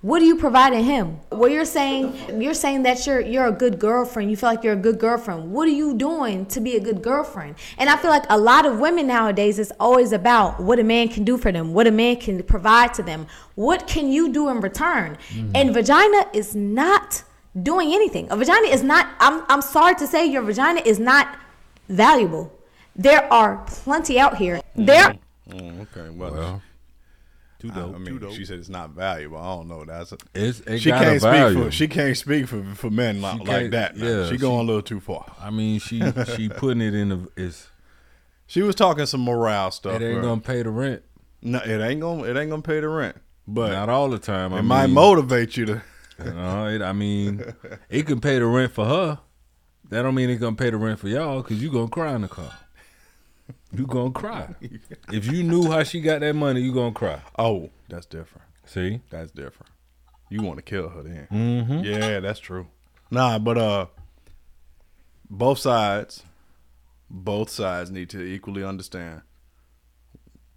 [0.06, 1.18] What are you providing him?
[1.32, 4.30] Well, you're saying you're saying that you're you're a good girlfriend.
[4.30, 5.50] You feel like you're a good girlfriend.
[5.50, 7.56] What are you doing to be a good girlfriend?
[7.76, 11.08] And I feel like a lot of women nowadays is always about what a man
[11.08, 13.26] can do for them, what a man can provide to them.
[13.56, 15.18] What can you do in return?
[15.56, 17.24] And vagina is not
[17.60, 18.28] doing anything.
[18.30, 19.08] A vagina is not.
[19.18, 21.36] I'm I'm sorry to say, your vagina is not
[21.88, 22.52] valuable.
[22.94, 24.60] There are plenty out here.
[24.76, 26.62] There Mm, okay, well, Well,
[27.58, 27.94] too dope.
[27.94, 29.38] I mean, she said it's not valuable.
[29.38, 29.84] I don't know.
[29.84, 33.20] That's a, It's it she can't a speak for she can't speak for for men
[33.22, 33.96] like, like that.
[33.96, 34.08] Man.
[34.08, 35.24] yeah, she she- going a little too far.
[35.40, 36.00] I mean, she
[36.36, 37.68] she putting it in the is.
[38.46, 40.00] She was talking some morale stuff.
[40.00, 40.28] it ain't bro.
[40.30, 41.02] gonna pay the rent.
[41.42, 43.16] no, it ain't gonna it ain't gonna pay the rent,
[43.48, 44.52] but Not all the time.
[44.54, 45.82] I it might motivate you to.
[46.24, 47.44] No, it, I mean,
[47.90, 49.18] it can pay the rent for her.
[49.90, 52.22] That don't mean it gonna pay the rent for y'all because you gonna cry in
[52.22, 52.50] the car.
[53.76, 54.54] You gonna cry.
[55.12, 57.20] if you knew how she got that money, you gonna cry.
[57.38, 58.42] Oh, that's different.
[58.64, 59.70] See, That's different.
[60.28, 61.28] You want to kill her then?
[61.30, 61.84] mm-hmm.
[61.84, 62.66] Yeah, that's true.
[63.12, 63.86] Nah, but uh,
[65.30, 66.24] both sides,
[67.08, 69.22] both sides need to equally understand,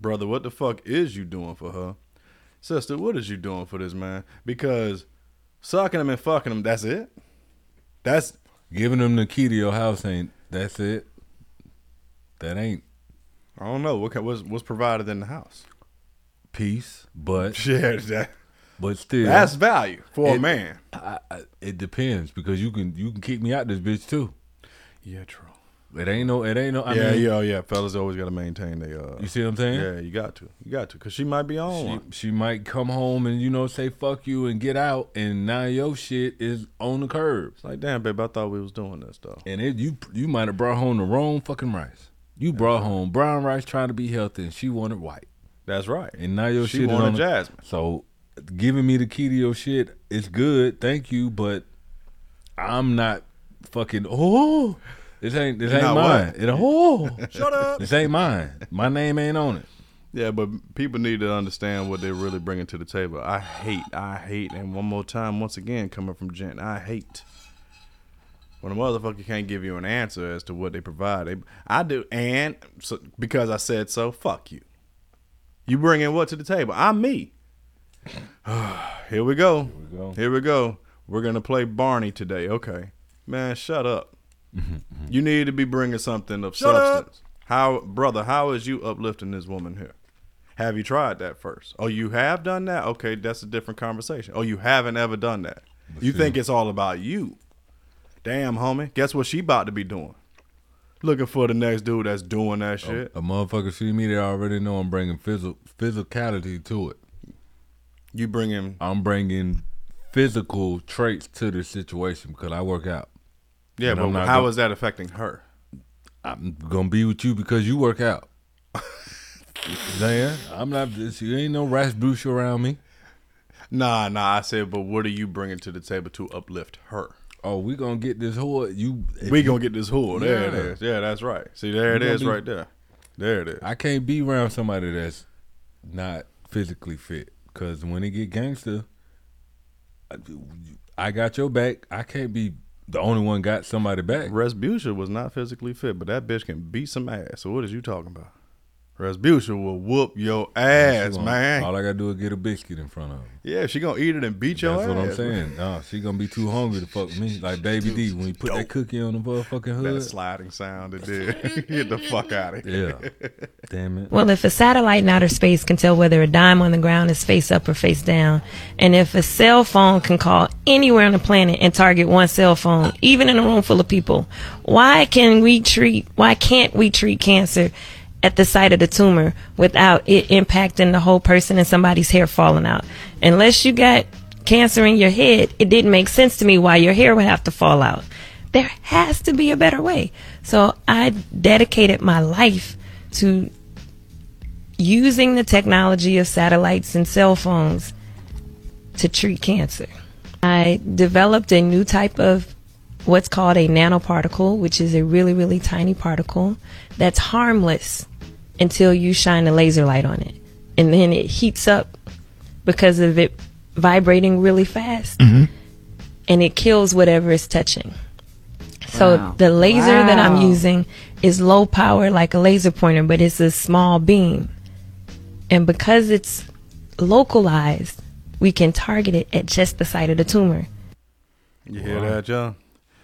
[0.02, 0.26] brother.
[0.26, 1.96] What the fuck is you doing for her,
[2.62, 2.98] sister?
[2.98, 4.24] What is you doing for this man?
[4.44, 5.06] Because
[5.62, 7.12] sucking him and fucking him, that's it.
[8.02, 8.34] That's
[8.74, 10.32] giving them the key to your house ain't.
[10.50, 11.06] That's it.
[12.40, 12.84] That ain't
[13.60, 15.66] I don't know what ca- what's what's provided in the house.
[16.52, 18.32] peace, but Yeah, that,
[18.80, 20.80] but still, that's value for a man.
[20.94, 24.34] I, I, it depends because you can you can kick me out this bitch too.
[25.04, 25.46] Yeah, true.
[25.98, 26.44] It ain't no.
[26.44, 26.84] It ain't no.
[26.84, 27.62] I yeah, mean, yeah, yeah.
[27.62, 29.02] Fellas always got to maintain their.
[29.02, 29.80] Uh, You see what I'm saying?
[29.82, 30.48] Yeah, you got to.
[30.64, 33.50] You got to, cause she might be on She, she might come home and you
[33.50, 37.54] know say fuck you and get out, and now your shit is on the curb.
[37.56, 39.42] It's like, damn, babe, I thought we was doing this though.
[39.48, 42.12] And it you you might have brought home the wrong fucking rice.
[42.40, 45.28] You brought home brown rice trying to be healthy, and she wanted white.
[45.66, 46.10] That's right.
[46.18, 47.60] And now your She shit is on the- Jasmine.
[47.64, 48.06] So
[48.56, 51.66] giving me the key to your shit is good, thank you, but
[52.58, 53.24] I'm not
[53.72, 54.06] fucking.
[54.10, 54.78] Oh,
[55.22, 56.26] this ain't this You're ain't not mine.
[56.28, 56.36] what?
[56.38, 57.80] It oh, Shut up.
[57.80, 58.54] this ain't mine.
[58.72, 59.66] My name ain't on it.
[60.12, 63.22] Yeah, but people need to understand what they're really bringing to the table.
[63.22, 67.22] I hate, I hate, and one more time, once again, coming from Jen, I hate
[68.62, 71.28] when a motherfucker can't give you an answer as to what they provide.
[71.28, 71.36] They,
[71.68, 74.62] I do, and so, because I said so, fuck you.
[75.68, 76.74] You bringing what to the table?
[76.76, 77.34] I'm me.
[79.10, 79.64] Here we go.
[79.64, 80.12] Here we go.
[80.14, 80.78] Here we go.
[81.08, 82.48] We're gonna play Barney today.
[82.48, 82.92] Okay,
[83.26, 84.16] man, shut up.
[85.10, 86.98] you need to be bringing something of Shut up.
[86.98, 87.22] substance.
[87.46, 88.24] How, brother?
[88.24, 89.94] How is you uplifting this woman here?
[90.56, 91.76] Have you tried that first?
[91.80, 92.84] Oh, you have done that?
[92.84, 94.34] Okay, that's a different conversation.
[94.36, 95.64] Oh, you haven't ever done that.
[96.02, 97.38] You think it's all about you.
[98.24, 98.94] Damn, homie.
[98.94, 100.16] Guess what she about to be doing?
[101.02, 103.12] Looking for the next dude that's doing that shit.
[103.16, 106.98] A motherfucker see me, they already know I'm bringing phys- physicality to it.
[108.14, 108.76] You bringing?
[108.82, 109.64] I'm bringing
[110.12, 113.10] physical traits to the situation because I work out.
[113.78, 115.44] Yeah, And but how gonna- is that affecting her?
[116.26, 118.28] I'm gonna be with you because you work out.
[119.98, 120.90] Saying I'm not.
[120.98, 122.78] You ain't no rash Rasputia around me.
[123.72, 124.34] Nah, nah.
[124.38, 127.12] I said, but what are you bringing to the table to uplift her?
[127.44, 128.76] Oh, we gonna get this whore.
[128.76, 130.20] You, we gonna get this whore.
[130.20, 130.60] There it Yeah.
[130.60, 130.82] is.
[130.82, 131.48] Yeah, that's right.
[131.54, 132.68] See, there it is be- right there.
[133.18, 133.60] There it is.
[133.62, 135.26] I can't be around somebody that's
[135.84, 138.86] not physically fit because when it get gangster,
[140.12, 140.18] I-
[140.98, 141.86] I got your back.
[141.92, 142.54] I can't be
[142.88, 144.32] the only one got somebody back.
[144.32, 147.42] Rasputia was not physically fit, but that bitch can beat some ass.
[147.42, 148.34] So what is you talking about?
[149.00, 151.64] Rasputia will whoop your ass, She gonna- man.
[151.64, 153.24] All I gotta do is get a biscuit in front of her.
[153.44, 154.96] Yeah, she gonna eat it and beat your That's ass.
[154.96, 155.56] what I'm saying.
[155.58, 157.40] Nah, she gonna be too hungry to fuck with me.
[157.42, 159.86] Like Baby D, when you put that cookie on the motherfucking hood.
[159.96, 161.66] That sliding sound it did.
[161.70, 162.98] Get the fuck out of here.
[163.22, 163.28] Yeah.
[163.70, 164.12] Damn it.
[164.12, 167.10] Well, if a satellite in outer space can tell whether a dime on the ground
[167.10, 168.42] is face up or face down,
[168.78, 172.58] and if a cell phone can call anywhere on the planet and target one cell
[172.58, 174.28] phone, even in a room full of people,
[174.64, 177.72] why can we treat, why can't we treat cancer
[178.22, 182.28] at the site of the tumor without it impacting the whole person and somebody's hair
[182.28, 182.86] falling out?
[183.22, 184.06] Unless you got
[184.46, 187.44] cancer in your head, it didn't make sense to me why your hair would have
[187.44, 188.04] to fall out.
[188.52, 190.12] There has to be a better way.
[190.44, 192.76] So I dedicated my life
[193.14, 193.50] to
[194.78, 197.94] using the technology of satellites and cell phones
[198.98, 199.88] to treat cancer.
[200.42, 202.56] I developed a new type of
[203.06, 206.58] what's called a nanoparticle, which is a really, really tiny particle
[206.98, 208.08] that's harmless
[208.60, 210.36] until you shine a laser light on it.
[210.78, 211.98] And then it heats up
[212.66, 213.34] because of it
[213.76, 215.46] vibrating really fast mm-hmm.
[216.28, 217.94] and it kills whatever it's touching.
[218.88, 219.36] So Wow.
[219.38, 220.86] the laser that I'm using
[221.22, 224.50] is low power like a laser pointer, but it's a small beam.
[225.50, 226.46] And because it's
[227.00, 228.02] localized,
[228.40, 230.68] we can target it at just the site of the tumor.
[231.66, 232.56] You hear that, John?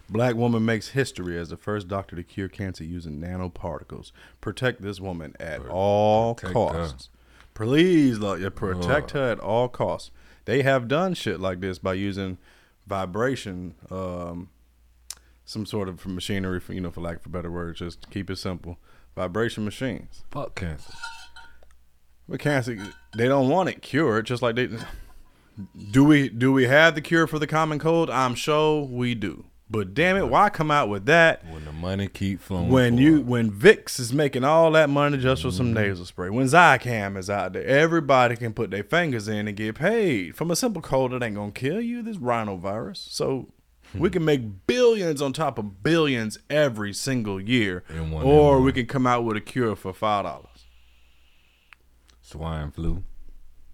[0.10, 4.12] Black woman makes history as the first doctor to cure cancer using nanoparticles.
[4.40, 7.10] Protect this woman at all protect costs.
[7.54, 10.12] Please, Lord, yeah, protect her at all costs.
[10.46, 12.38] They have done shit like this by using
[12.86, 14.50] vibration, um,
[15.44, 18.10] some sort of machinery, for, you know, for lack of a better word, just to
[18.10, 18.78] keep it simple.
[19.16, 20.24] Vibration machines.
[20.30, 20.94] Fuck cancer.
[22.28, 22.78] But cancer,
[23.16, 24.26] they don't want it cured.
[24.26, 26.04] Just like they do.
[26.04, 28.10] We do we have the cure for the common cold?
[28.10, 29.46] I'm sure we do.
[29.68, 32.70] But damn it, why come out with that When the money keep flowing.
[32.70, 33.26] when you it.
[33.26, 35.88] when Vicks is making all that money just for some mm-hmm.
[35.88, 36.30] nasal spray?
[36.30, 40.52] When Zicam is out there, everybody can put their fingers in and get paid from
[40.52, 42.02] a simple cold that ain't gonna kill you.
[42.02, 42.98] This rhinovirus.
[42.98, 43.50] So.
[43.92, 44.00] Hmm.
[44.00, 48.88] We can make billions on top of billions every single year, one or we can
[48.88, 50.66] come out with a cure for five dollars.
[52.20, 53.04] swine flu.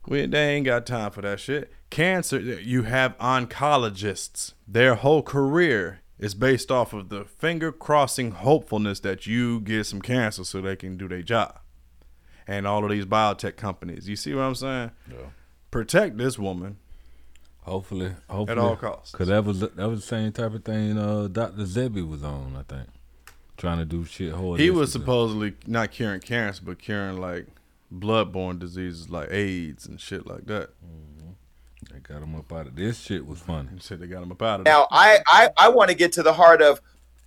[0.07, 1.71] We they ain't got time for that shit.
[1.91, 4.53] Cancer, you have oncologists.
[4.67, 10.01] Their whole career is based off of the finger crossing hopefulness that you get some
[10.01, 11.59] cancer so they can do their job.
[12.47, 14.07] And all of these biotech companies.
[14.07, 14.91] You see what I'm saying?
[15.09, 15.17] Yeah.
[15.69, 16.77] Protect this woman.
[17.63, 19.13] Hopefully, hopefully, at all costs.
[19.13, 20.97] Cause that was that was the same type of thing.
[20.97, 22.87] Uh, Doctor Sebi was on, I think,
[23.57, 24.33] trying to do shit.
[24.33, 24.59] Holistically.
[24.59, 27.47] He was supposedly not curing cancer, but curing like
[27.93, 30.69] bloodborne diseases like AIDS and shit like that.
[30.81, 31.10] They
[32.03, 33.25] got him up out of this shit.
[33.25, 33.69] Was funny.
[33.79, 36.23] said they got him up out of Now, I, I, I want to get to
[36.23, 36.81] the heart of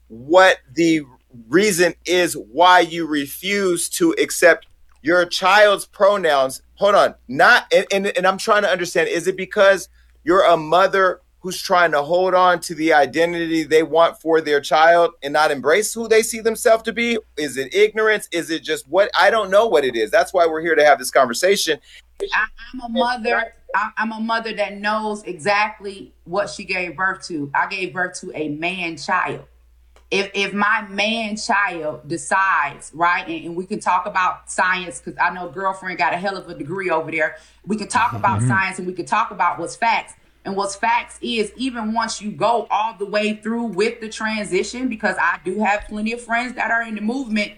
[0.09, 1.03] what the
[1.49, 4.67] reason is why you refuse to accept
[5.03, 6.63] your child's pronouns.
[6.77, 7.15] Hold on.
[7.29, 9.89] Not and, and, and I'm trying to understand, is it because
[10.25, 14.63] you're a mother who's trying to hold on to the identity they want for their
[14.63, 17.19] child and not embrace who they see themselves to be?
[17.37, 18.29] Is it ignorance?
[18.33, 20.11] Is it just what I don't know what it is?
[20.11, 21.81] That's why we're here to have this conversation.
[22.33, 23.55] I, I'm a mother.
[23.75, 27.51] I, I'm a mother that knows exactly what she gave birth to.
[27.55, 29.45] I gave birth to a man child.
[30.11, 35.19] If if my man child decides right, and, and we can talk about science because
[35.19, 37.37] I know girlfriend got a hell of a degree over there.
[37.67, 38.49] We can talk about mm-hmm.
[38.49, 40.15] science and we can talk about what's facts.
[40.45, 44.89] And what's facts is even once you go all the way through with the transition,
[44.89, 47.53] because I do have plenty of friends that are in the movement,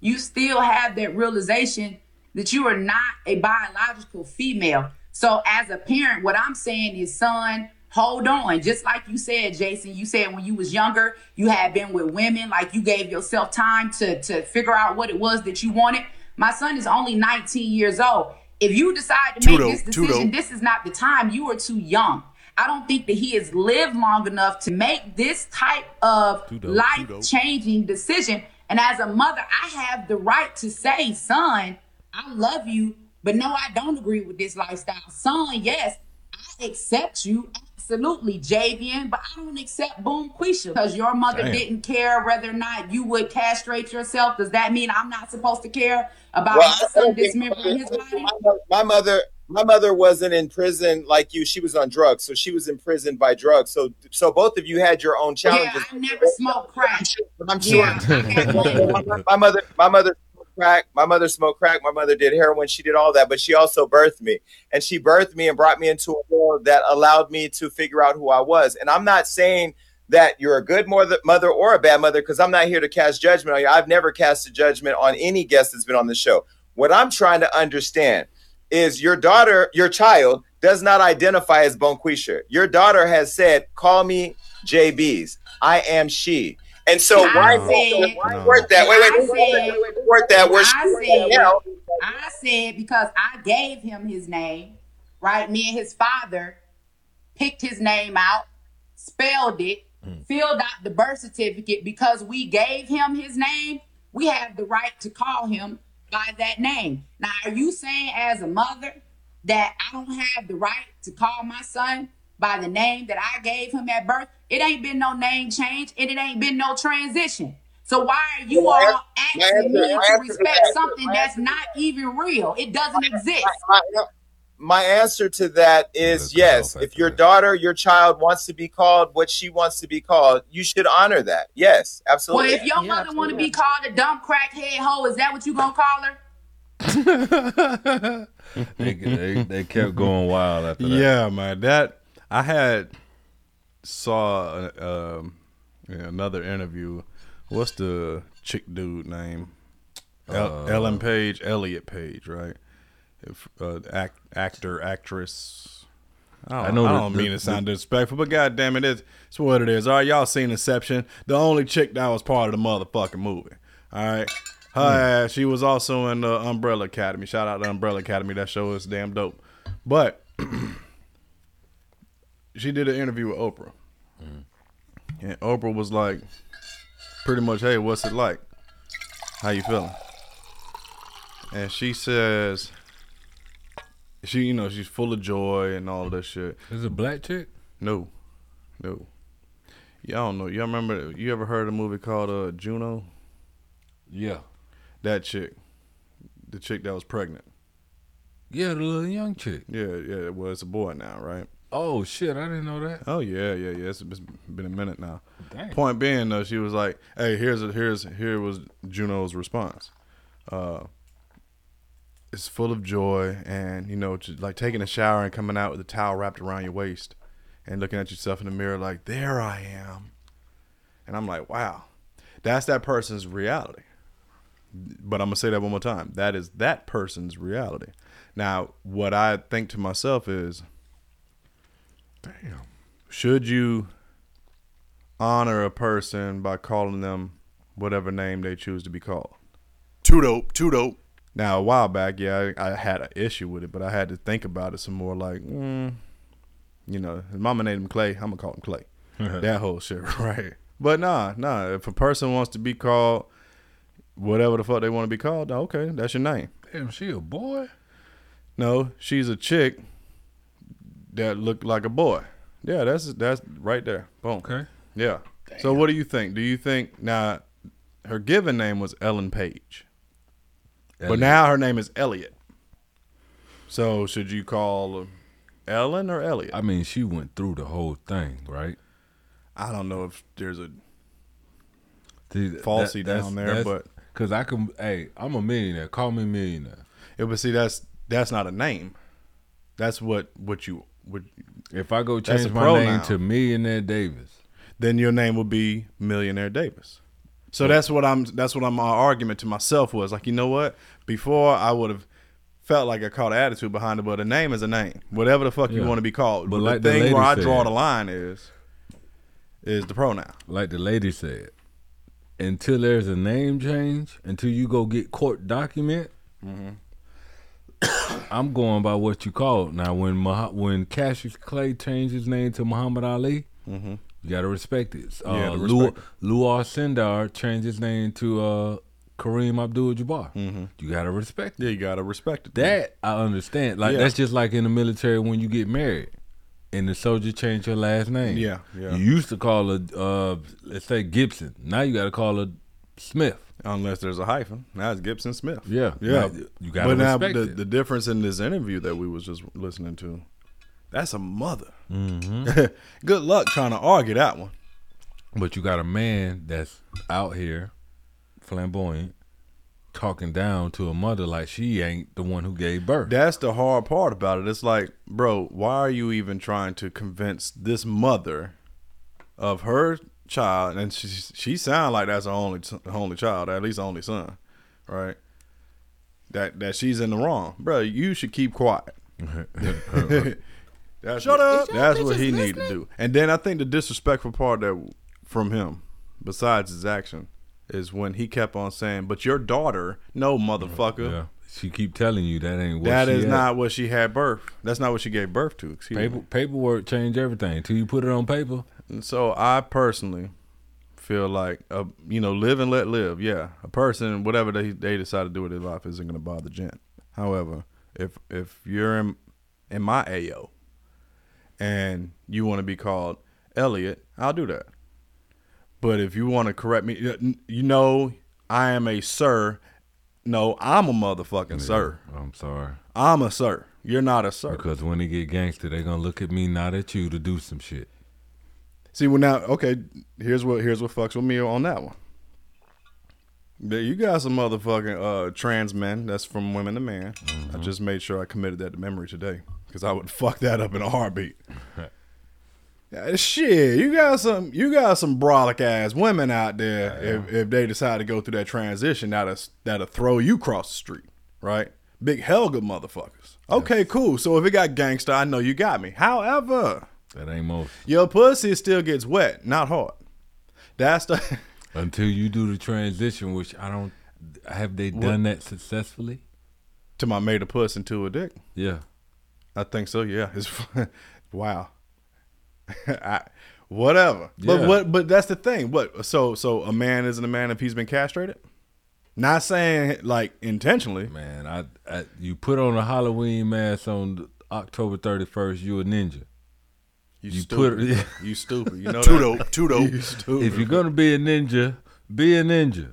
[0.00, 1.98] you still have that realization
[2.34, 4.90] that you are not a biological female.
[5.12, 8.62] So as a parent, what I'm saying is, son, hold on.
[8.62, 12.10] Just like you said, Jason, you said when you was younger, you had been with
[12.10, 15.72] women, like you gave yourself time to to figure out what it was that you
[15.72, 16.04] wanted.
[16.36, 18.34] My son is only 19 years old.
[18.58, 20.32] If you decide to make Tudo, this decision, Tudo.
[20.32, 21.30] this is not the time.
[21.30, 22.22] You are too young.
[22.56, 27.08] I don't think that he has lived long enough to make this type of life
[27.26, 28.42] changing decision.
[28.68, 31.78] And as a mother, I have the right to say, son,
[32.14, 35.00] I love you, but no, I don't agree with this lifestyle.
[35.10, 35.96] Son, yes,
[36.34, 37.50] I accept you.
[37.76, 41.52] Absolutely, Javian, but I don't accept Boom Quisha because your mother Damn.
[41.52, 44.36] didn't care whether or not you would castrate yourself.
[44.36, 48.24] Does that mean I'm not supposed to care about Well, my son dismembering his body?
[48.70, 52.52] my mother my mother wasn't in prison like you she was on drugs so she
[52.52, 55.66] was imprisoned by drugs so so both of you had your own challenges.
[55.74, 57.02] Yeah, challenges I never smoked crack.
[57.50, 59.24] i'm sure Yeah, I had one.
[59.26, 60.86] my mother my mother smoked crack.
[60.94, 61.80] My mother smoked crack.
[61.82, 62.68] My mother did heroin.
[62.68, 64.40] She did all that but she also birthed me.
[64.70, 68.02] And she birthed me and brought me into a world that allowed me to figure
[68.02, 68.74] out who i was.
[68.74, 69.74] And i'm not saying
[70.08, 73.22] that you're a good mother, or a bad mother because i'm not here to cast
[73.22, 73.68] judgment on you.
[73.68, 76.44] I've never cast a judgment on any guest that's been on the show.
[76.74, 78.26] What I'm trying to understand
[78.70, 82.40] is your daughter, your child, does not identify as Bonquisha.
[82.48, 84.36] Your daughter has said, "Call me
[84.66, 85.38] JB's.
[85.60, 88.88] I am she." And so I why, said- why word that?
[88.88, 90.50] Wait, wait, I wait, wait, said- wait, wait, word that?
[90.50, 91.38] Where I she said.
[92.02, 94.78] I said because I gave him his name,
[95.20, 95.50] right?
[95.50, 96.56] Me and his father
[97.34, 98.46] picked his name out,
[98.96, 100.24] spelled it, mm.
[100.26, 103.80] filled out the birth certificate because we gave him his name.
[104.12, 105.78] We have the right to call him
[106.10, 107.06] by that name.
[107.18, 108.94] Now, are you saying as a mother
[109.44, 113.40] that I don't have the right to call my son by the name that I
[113.40, 114.28] gave him at birth?
[114.52, 117.56] It ain't been no name change and it ain't been no transition.
[117.84, 120.60] So why are you My all answer- asking me answer- my to answer to respect
[120.62, 122.54] that- something my that's not even real?
[122.58, 123.46] It doesn't exist.
[123.68, 123.80] my,
[124.58, 126.76] my answer to that is yes.
[126.76, 130.42] If your daughter, your child wants to be called what she wants to be called,
[130.50, 131.48] you should honor that.
[131.54, 132.48] Yes, absolutely.
[132.52, 135.46] Well, if your mother want to be called a dumb crackhead hoe, is that what
[135.46, 136.18] you gonna call her?
[138.78, 140.94] they, they they kept going wild after that.
[140.94, 141.60] Yeah, man.
[141.60, 141.98] That
[142.30, 142.90] I had
[143.82, 145.34] saw uh, um,
[145.88, 147.02] in another interview.
[147.48, 149.48] What's the chick dude name?
[150.28, 152.56] El- Uh, Ellen Page, Elliot Page, right?
[153.22, 155.84] If, uh, act, actor, actress.
[156.48, 158.84] I don't, I know I don't the- mean to the- sound disrespectful, but goddamn it,
[158.84, 159.86] it's, it's what it is.
[159.86, 161.04] All right, y'all seen Inception?
[161.26, 163.50] The only chick that was part of the motherfucking movie.
[163.92, 164.30] All right,
[164.74, 165.24] her Hmm.
[165.26, 167.26] ass, she was also in the Umbrella Academy.
[167.26, 168.34] Shout out to Umbrella Academy.
[168.34, 169.40] That show is damn dope.
[169.86, 170.24] But
[172.56, 173.72] she did an interview with Oprah,
[175.20, 176.20] and Oprah was like,
[177.24, 178.40] pretty much, "Hey, what's it like?
[179.40, 179.90] How you feeling?"
[181.54, 182.72] And she says,
[184.24, 186.56] she, you know, she's full of joy and all this shit.
[186.70, 187.48] Is it a black chick?
[187.80, 188.08] No,
[188.82, 189.06] no.
[190.02, 190.46] Y'all don't know.
[190.46, 191.12] Y'all remember?
[191.16, 193.04] You ever heard of a movie called uh, Juno?
[194.10, 194.38] Yeah.
[195.02, 195.54] That chick,
[196.48, 197.44] the chick that was pregnant.
[198.50, 199.64] Yeah, the little young chick.
[199.68, 200.28] Yeah, yeah.
[200.28, 201.46] Well, it's a boy now, right?
[201.72, 203.04] Oh shit, I didn't know that.
[203.06, 203.88] Oh yeah, yeah, yeah.
[203.88, 205.22] It's it's been a minute now.
[205.50, 205.70] Dang.
[205.70, 209.90] Point being though, she was like, "Hey, here's a, here's here was Juno's response.
[210.50, 210.84] Uh,
[212.32, 215.80] it's full of joy, and you know, like taking a shower and coming out with
[215.80, 217.14] a towel wrapped around your waist,
[217.66, 220.12] and looking at yourself in the mirror like, there I am.
[221.06, 221.84] And I'm like, wow,
[222.42, 223.82] that's that person's reality.
[224.74, 226.12] But I'm gonna say that one more time.
[226.14, 227.92] That is that person's reality.
[228.34, 230.62] Now, what I think to myself is,
[232.22, 232.60] damn,
[233.08, 233.88] should you
[235.18, 237.32] honor a person by calling them
[237.74, 239.34] whatever name they choose to be called?
[240.02, 240.98] Too dope, too dope.
[241.34, 244.08] Now, a while back, yeah, I, I had an issue with it, but I had
[244.10, 245.14] to think about it some more.
[245.14, 245.94] Like, mm,
[246.86, 248.10] you know, his mama named him Clay.
[248.10, 248.84] I'm gonna call him Clay.
[249.18, 250.54] that whole shit, right?
[250.78, 251.68] But nah, nah.
[251.68, 253.26] If a person wants to be called
[254.14, 256.48] whatever the fuck they want to be called, okay, that's your name.
[256.72, 257.68] Damn, she a boy?
[258.58, 259.78] No, she's a chick
[261.12, 262.22] that looked like a boy.
[262.64, 264.08] Yeah, that's that's right there.
[264.22, 264.38] Boom.
[264.38, 264.66] Okay.
[264.94, 265.18] Yeah.
[265.58, 266.34] So what do you think?
[266.34, 267.40] Do you think now
[268.06, 269.86] her given name was Ellen Page,
[270.98, 272.34] but now her name is Elliot.
[273.68, 275.06] So should you call
[275.66, 276.54] Ellen or Elliot?
[276.54, 278.78] I mean, she went through the whole thing, right?
[279.56, 280.70] I don't know if there's a
[282.32, 285.88] See, falsy down there, but because I can, hey, I'm a millionaire.
[285.88, 286.86] Call me millionaire.
[287.18, 288.94] Yeah, but see, that's that's not a name.
[289.76, 291.28] That's what what you would.
[291.72, 292.84] If I go change my pronoun.
[292.84, 294.30] name to Millionaire Davis,
[294.78, 297.00] then your name will be Millionaire Davis.
[297.50, 298.24] So that's what I'm.
[298.24, 298.74] That's what I'm.
[298.74, 300.76] My argument to myself was like, you know what?
[301.06, 302.06] Before I would have
[302.62, 305.00] felt like I caught an attitude behind it, but a name is a name.
[305.10, 306.48] Whatever the fuck you want to be called.
[306.48, 308.50] But But, like the the thing lady where I said- draw the line is
[309.62, 310.32] is the pronoun.
[310.46, 311.50] like the lady said,
[312.38, 316.10] until there's a name change, until you go get court document,
[316.44, 316.70] mm-hmm.
[318.30, 319.74] I'm going by what you call it.
[319.74, 323.98] Now, when Mah- when Cassius Clay changed his name to Muhammad Ali, Mhm.
[324.22, 325.20] you gotta respect it.
[325.26, 328.76] Uh, Yeah, to Lu- Lew Alcindor changed his name to uh,
[329.18, 330.68] Kareem Abdul-Jabbar.
[330.80, 331.64] You gotta respect it.
[331.64, 332.54] Yeah, you gotta respect it.
[332.54, 333.78] That I understand.
[333.78, 333.98] Like Yeah.
[333.98, 336.10] that's just like in the military when you get married.
[336.74, 338.38] And the soldier changed your last name.
[338.38, 338.96] Yeah, yeah.
[338.96, 341.54] You used to call her, uh, let's say Gibson.
[341.62, 342.48] Now you got to call her
[342.96, 343.36] Smith.
[343.64, 344.64] Unless there's a hyphen.
[344.74, 345.60] Now it's Gibson Smith.
[345.66, 345.94] Yeah.
[346.00, 346.28] Yeah.
[346.60, 347.56] You gotta But now respect the, it.
[347.56, 350.22] the difference in this interview that we was just listening to,
[350.90, 351.72] that's a mother.
[351.90, 352.72] Mhm.
[353.04, 354.50] Good luck trying to argue that one.
[355.34, 357.70] But you got a man that's out here,
[358.40, 359.14] flamboyant,
[359.94, 363.10] talking down to a mother like she ain't the one who gave birth.
[363.10, 364.48] That's the hard part about it.
[364.48, 368.54] It's like, bro, why are you even trying to convince this mother
[369.38, 369.98] of her
[370.28, 370.76] child?
[370.76, 374.36] And she she sound like that's her only only child, at least only son,
[374.86, 375.16] right?
[376.30, 377.80] that that she's in the wrong, bro.
[377.80, 378.94] You should keep quiet.
[381.02, 381.68] That's Shut what, up.
[381.68, 382.88] That's what he bitches need to do.
[382.96, 384.92] And then I think the disrespectful part that
[385.24, 385.82] from him,
[386.22, 387.26] besides his action,
[387.68, 391.24] is when he kept on saying, "But your daughter, no motherfucker." Yeah.
[391.50, 393.30] She keep telling you that ain't what That she is at.
[393.30, 394.40] not what she had birth.
[394.64, 395.72] That's not what she gave birth to.
[395.72, 396.24] Excuse Paper, me.
[396.30, 398.64] paperwork change everything until you put it on paper.
[398.92, 400.30] And so I personally
[400.96, 403.20] feel like, uh, you know, live and let live.
[403.20, 406.20] Yeah, a person, whatever they they decide to do with their life, isn't going to
[406.20, 406.78] bother Jen.
[407.12, 407.64] However,
[407.94, 409.16] if if you're in
[409.70, 410.50] in my AO
[411.58, 413.16] and you want to be called
[413.56, 414.66] Elliot, I'll do that.
[415.80, 416.94] But if you want to correct me,
[417.48, 418.12] you know,
[418.48, 419.58] I am a sir.
[420.24, 421.98] No, I'm a motherfucking sir.
[422.14, 422.74] I'm sorry.
[422.94, 423.66] I'm a sir.
[423.82, 424.52] You're not a sir.
[424.56, 427.38] Because when they get gangster, they're gonna look at me, not at you, to do
[427.38, 427.88] some shit.
[428.92, 429.76] See, well now, okay,
[430.18, 431.94] here's what here's what fucks with me on that one.
[433.60, 436.06] You got some motherfucking uh, trans men.
[436.06, 437.14] That's from women to man.
[437.54, 440.60] I just made sure I committed that to memory today because I would fuck that
[440.60, 441.36] up in a heartbeat.
[442.94, 447.02] Yeah, shit, you got some you got some brolic ass women out there.
[447.02, 450.74] If if they decide to go through that transition, that'll that'll throw you across the
[450.74, 451.04] street,
[451.40, 451.68] right?
[452.04, 453.36] Big Helga motherfuckers.
[453.48, 454.18] Okay, cool.
[454.18, 455.94] So if it got gangster, I know you got me.
[455.96, 457.70] However, That ain't most.
[457.86, 459.92] your pussy still gets wet, not hard.
[460.76, 461.38] That's the
[461.74, 463.92] Until you do the transition, which I don't.
[464.46, 466.20] Have they done that successfully?
[467.02, 468.30] to my made a puss into a dick.
[468.54, 468.78] Yeah.
[469.56, 470.02] I think so.
[470.02, 470.50] Yeah, it's
[471.32, 471.68] wow.
[472.86, 473.22] I,
[473.68, 474.30] whatever.
[474.38, 474.92] But what?
[474.92, 475.72] But that's the thing.
[475.72, 476.06] What?
[476.06, 478.38] So so a man isn't a man if he's been castrated.
[479.16, 481.08] Not saying like intentionally.
[481.08, 485.84] Man, I, I you put on a Halloween mask on October thirty first, you a
[485.84, 486.22] ninja.
[487.22, 487.78] You, You stupid.
[487.78, 488.74] put it- you stupid.
[488.78, 489.38] You know Too that?
[489.38, 489.90] dope, too dope.
[489.92, 490.46] You stupid.
[490.46, 491.76] If you're gonna be a ninja,
[492.14, 492.88] be a ninja.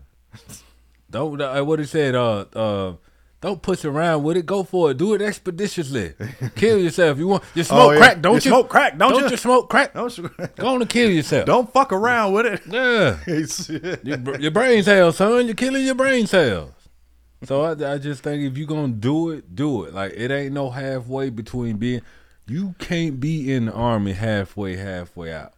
[1.09, 2.15] Don't uh, what he said.
[2.15, 2.93] Uh, uh,
[3.41, 4.45] don't push around with it.
[4.45, 4.97] Go for it.
[4.97, 6.13] Do it expeditiously.
[6.55, 7.17] kill yourself.
[7.17, 7.97] You want you smoke Oh, yeah.
[7.97, 8.21] crack?
[8.21, 9.37] Don't You you, smoke crack, don't you?
[9.37, 9.93] smoke crack?
[9.93, 11.45] Don't you- Go on and kill yourself.
[11.45, 12.61] Don't fuck around with it.
[12.67, 13.17] Yeah.
[14.03, 15.45] your, your brain cells, son.
[15.45, 16.71] You're killing your brain cells.
[17.45, 19.93] So I, I just think if you're gonna do it, do it.
[19.93, 22.01] Like it ain't no halfway between being.
[22.49, 25.53] You can't be in the army halfway, halfway out.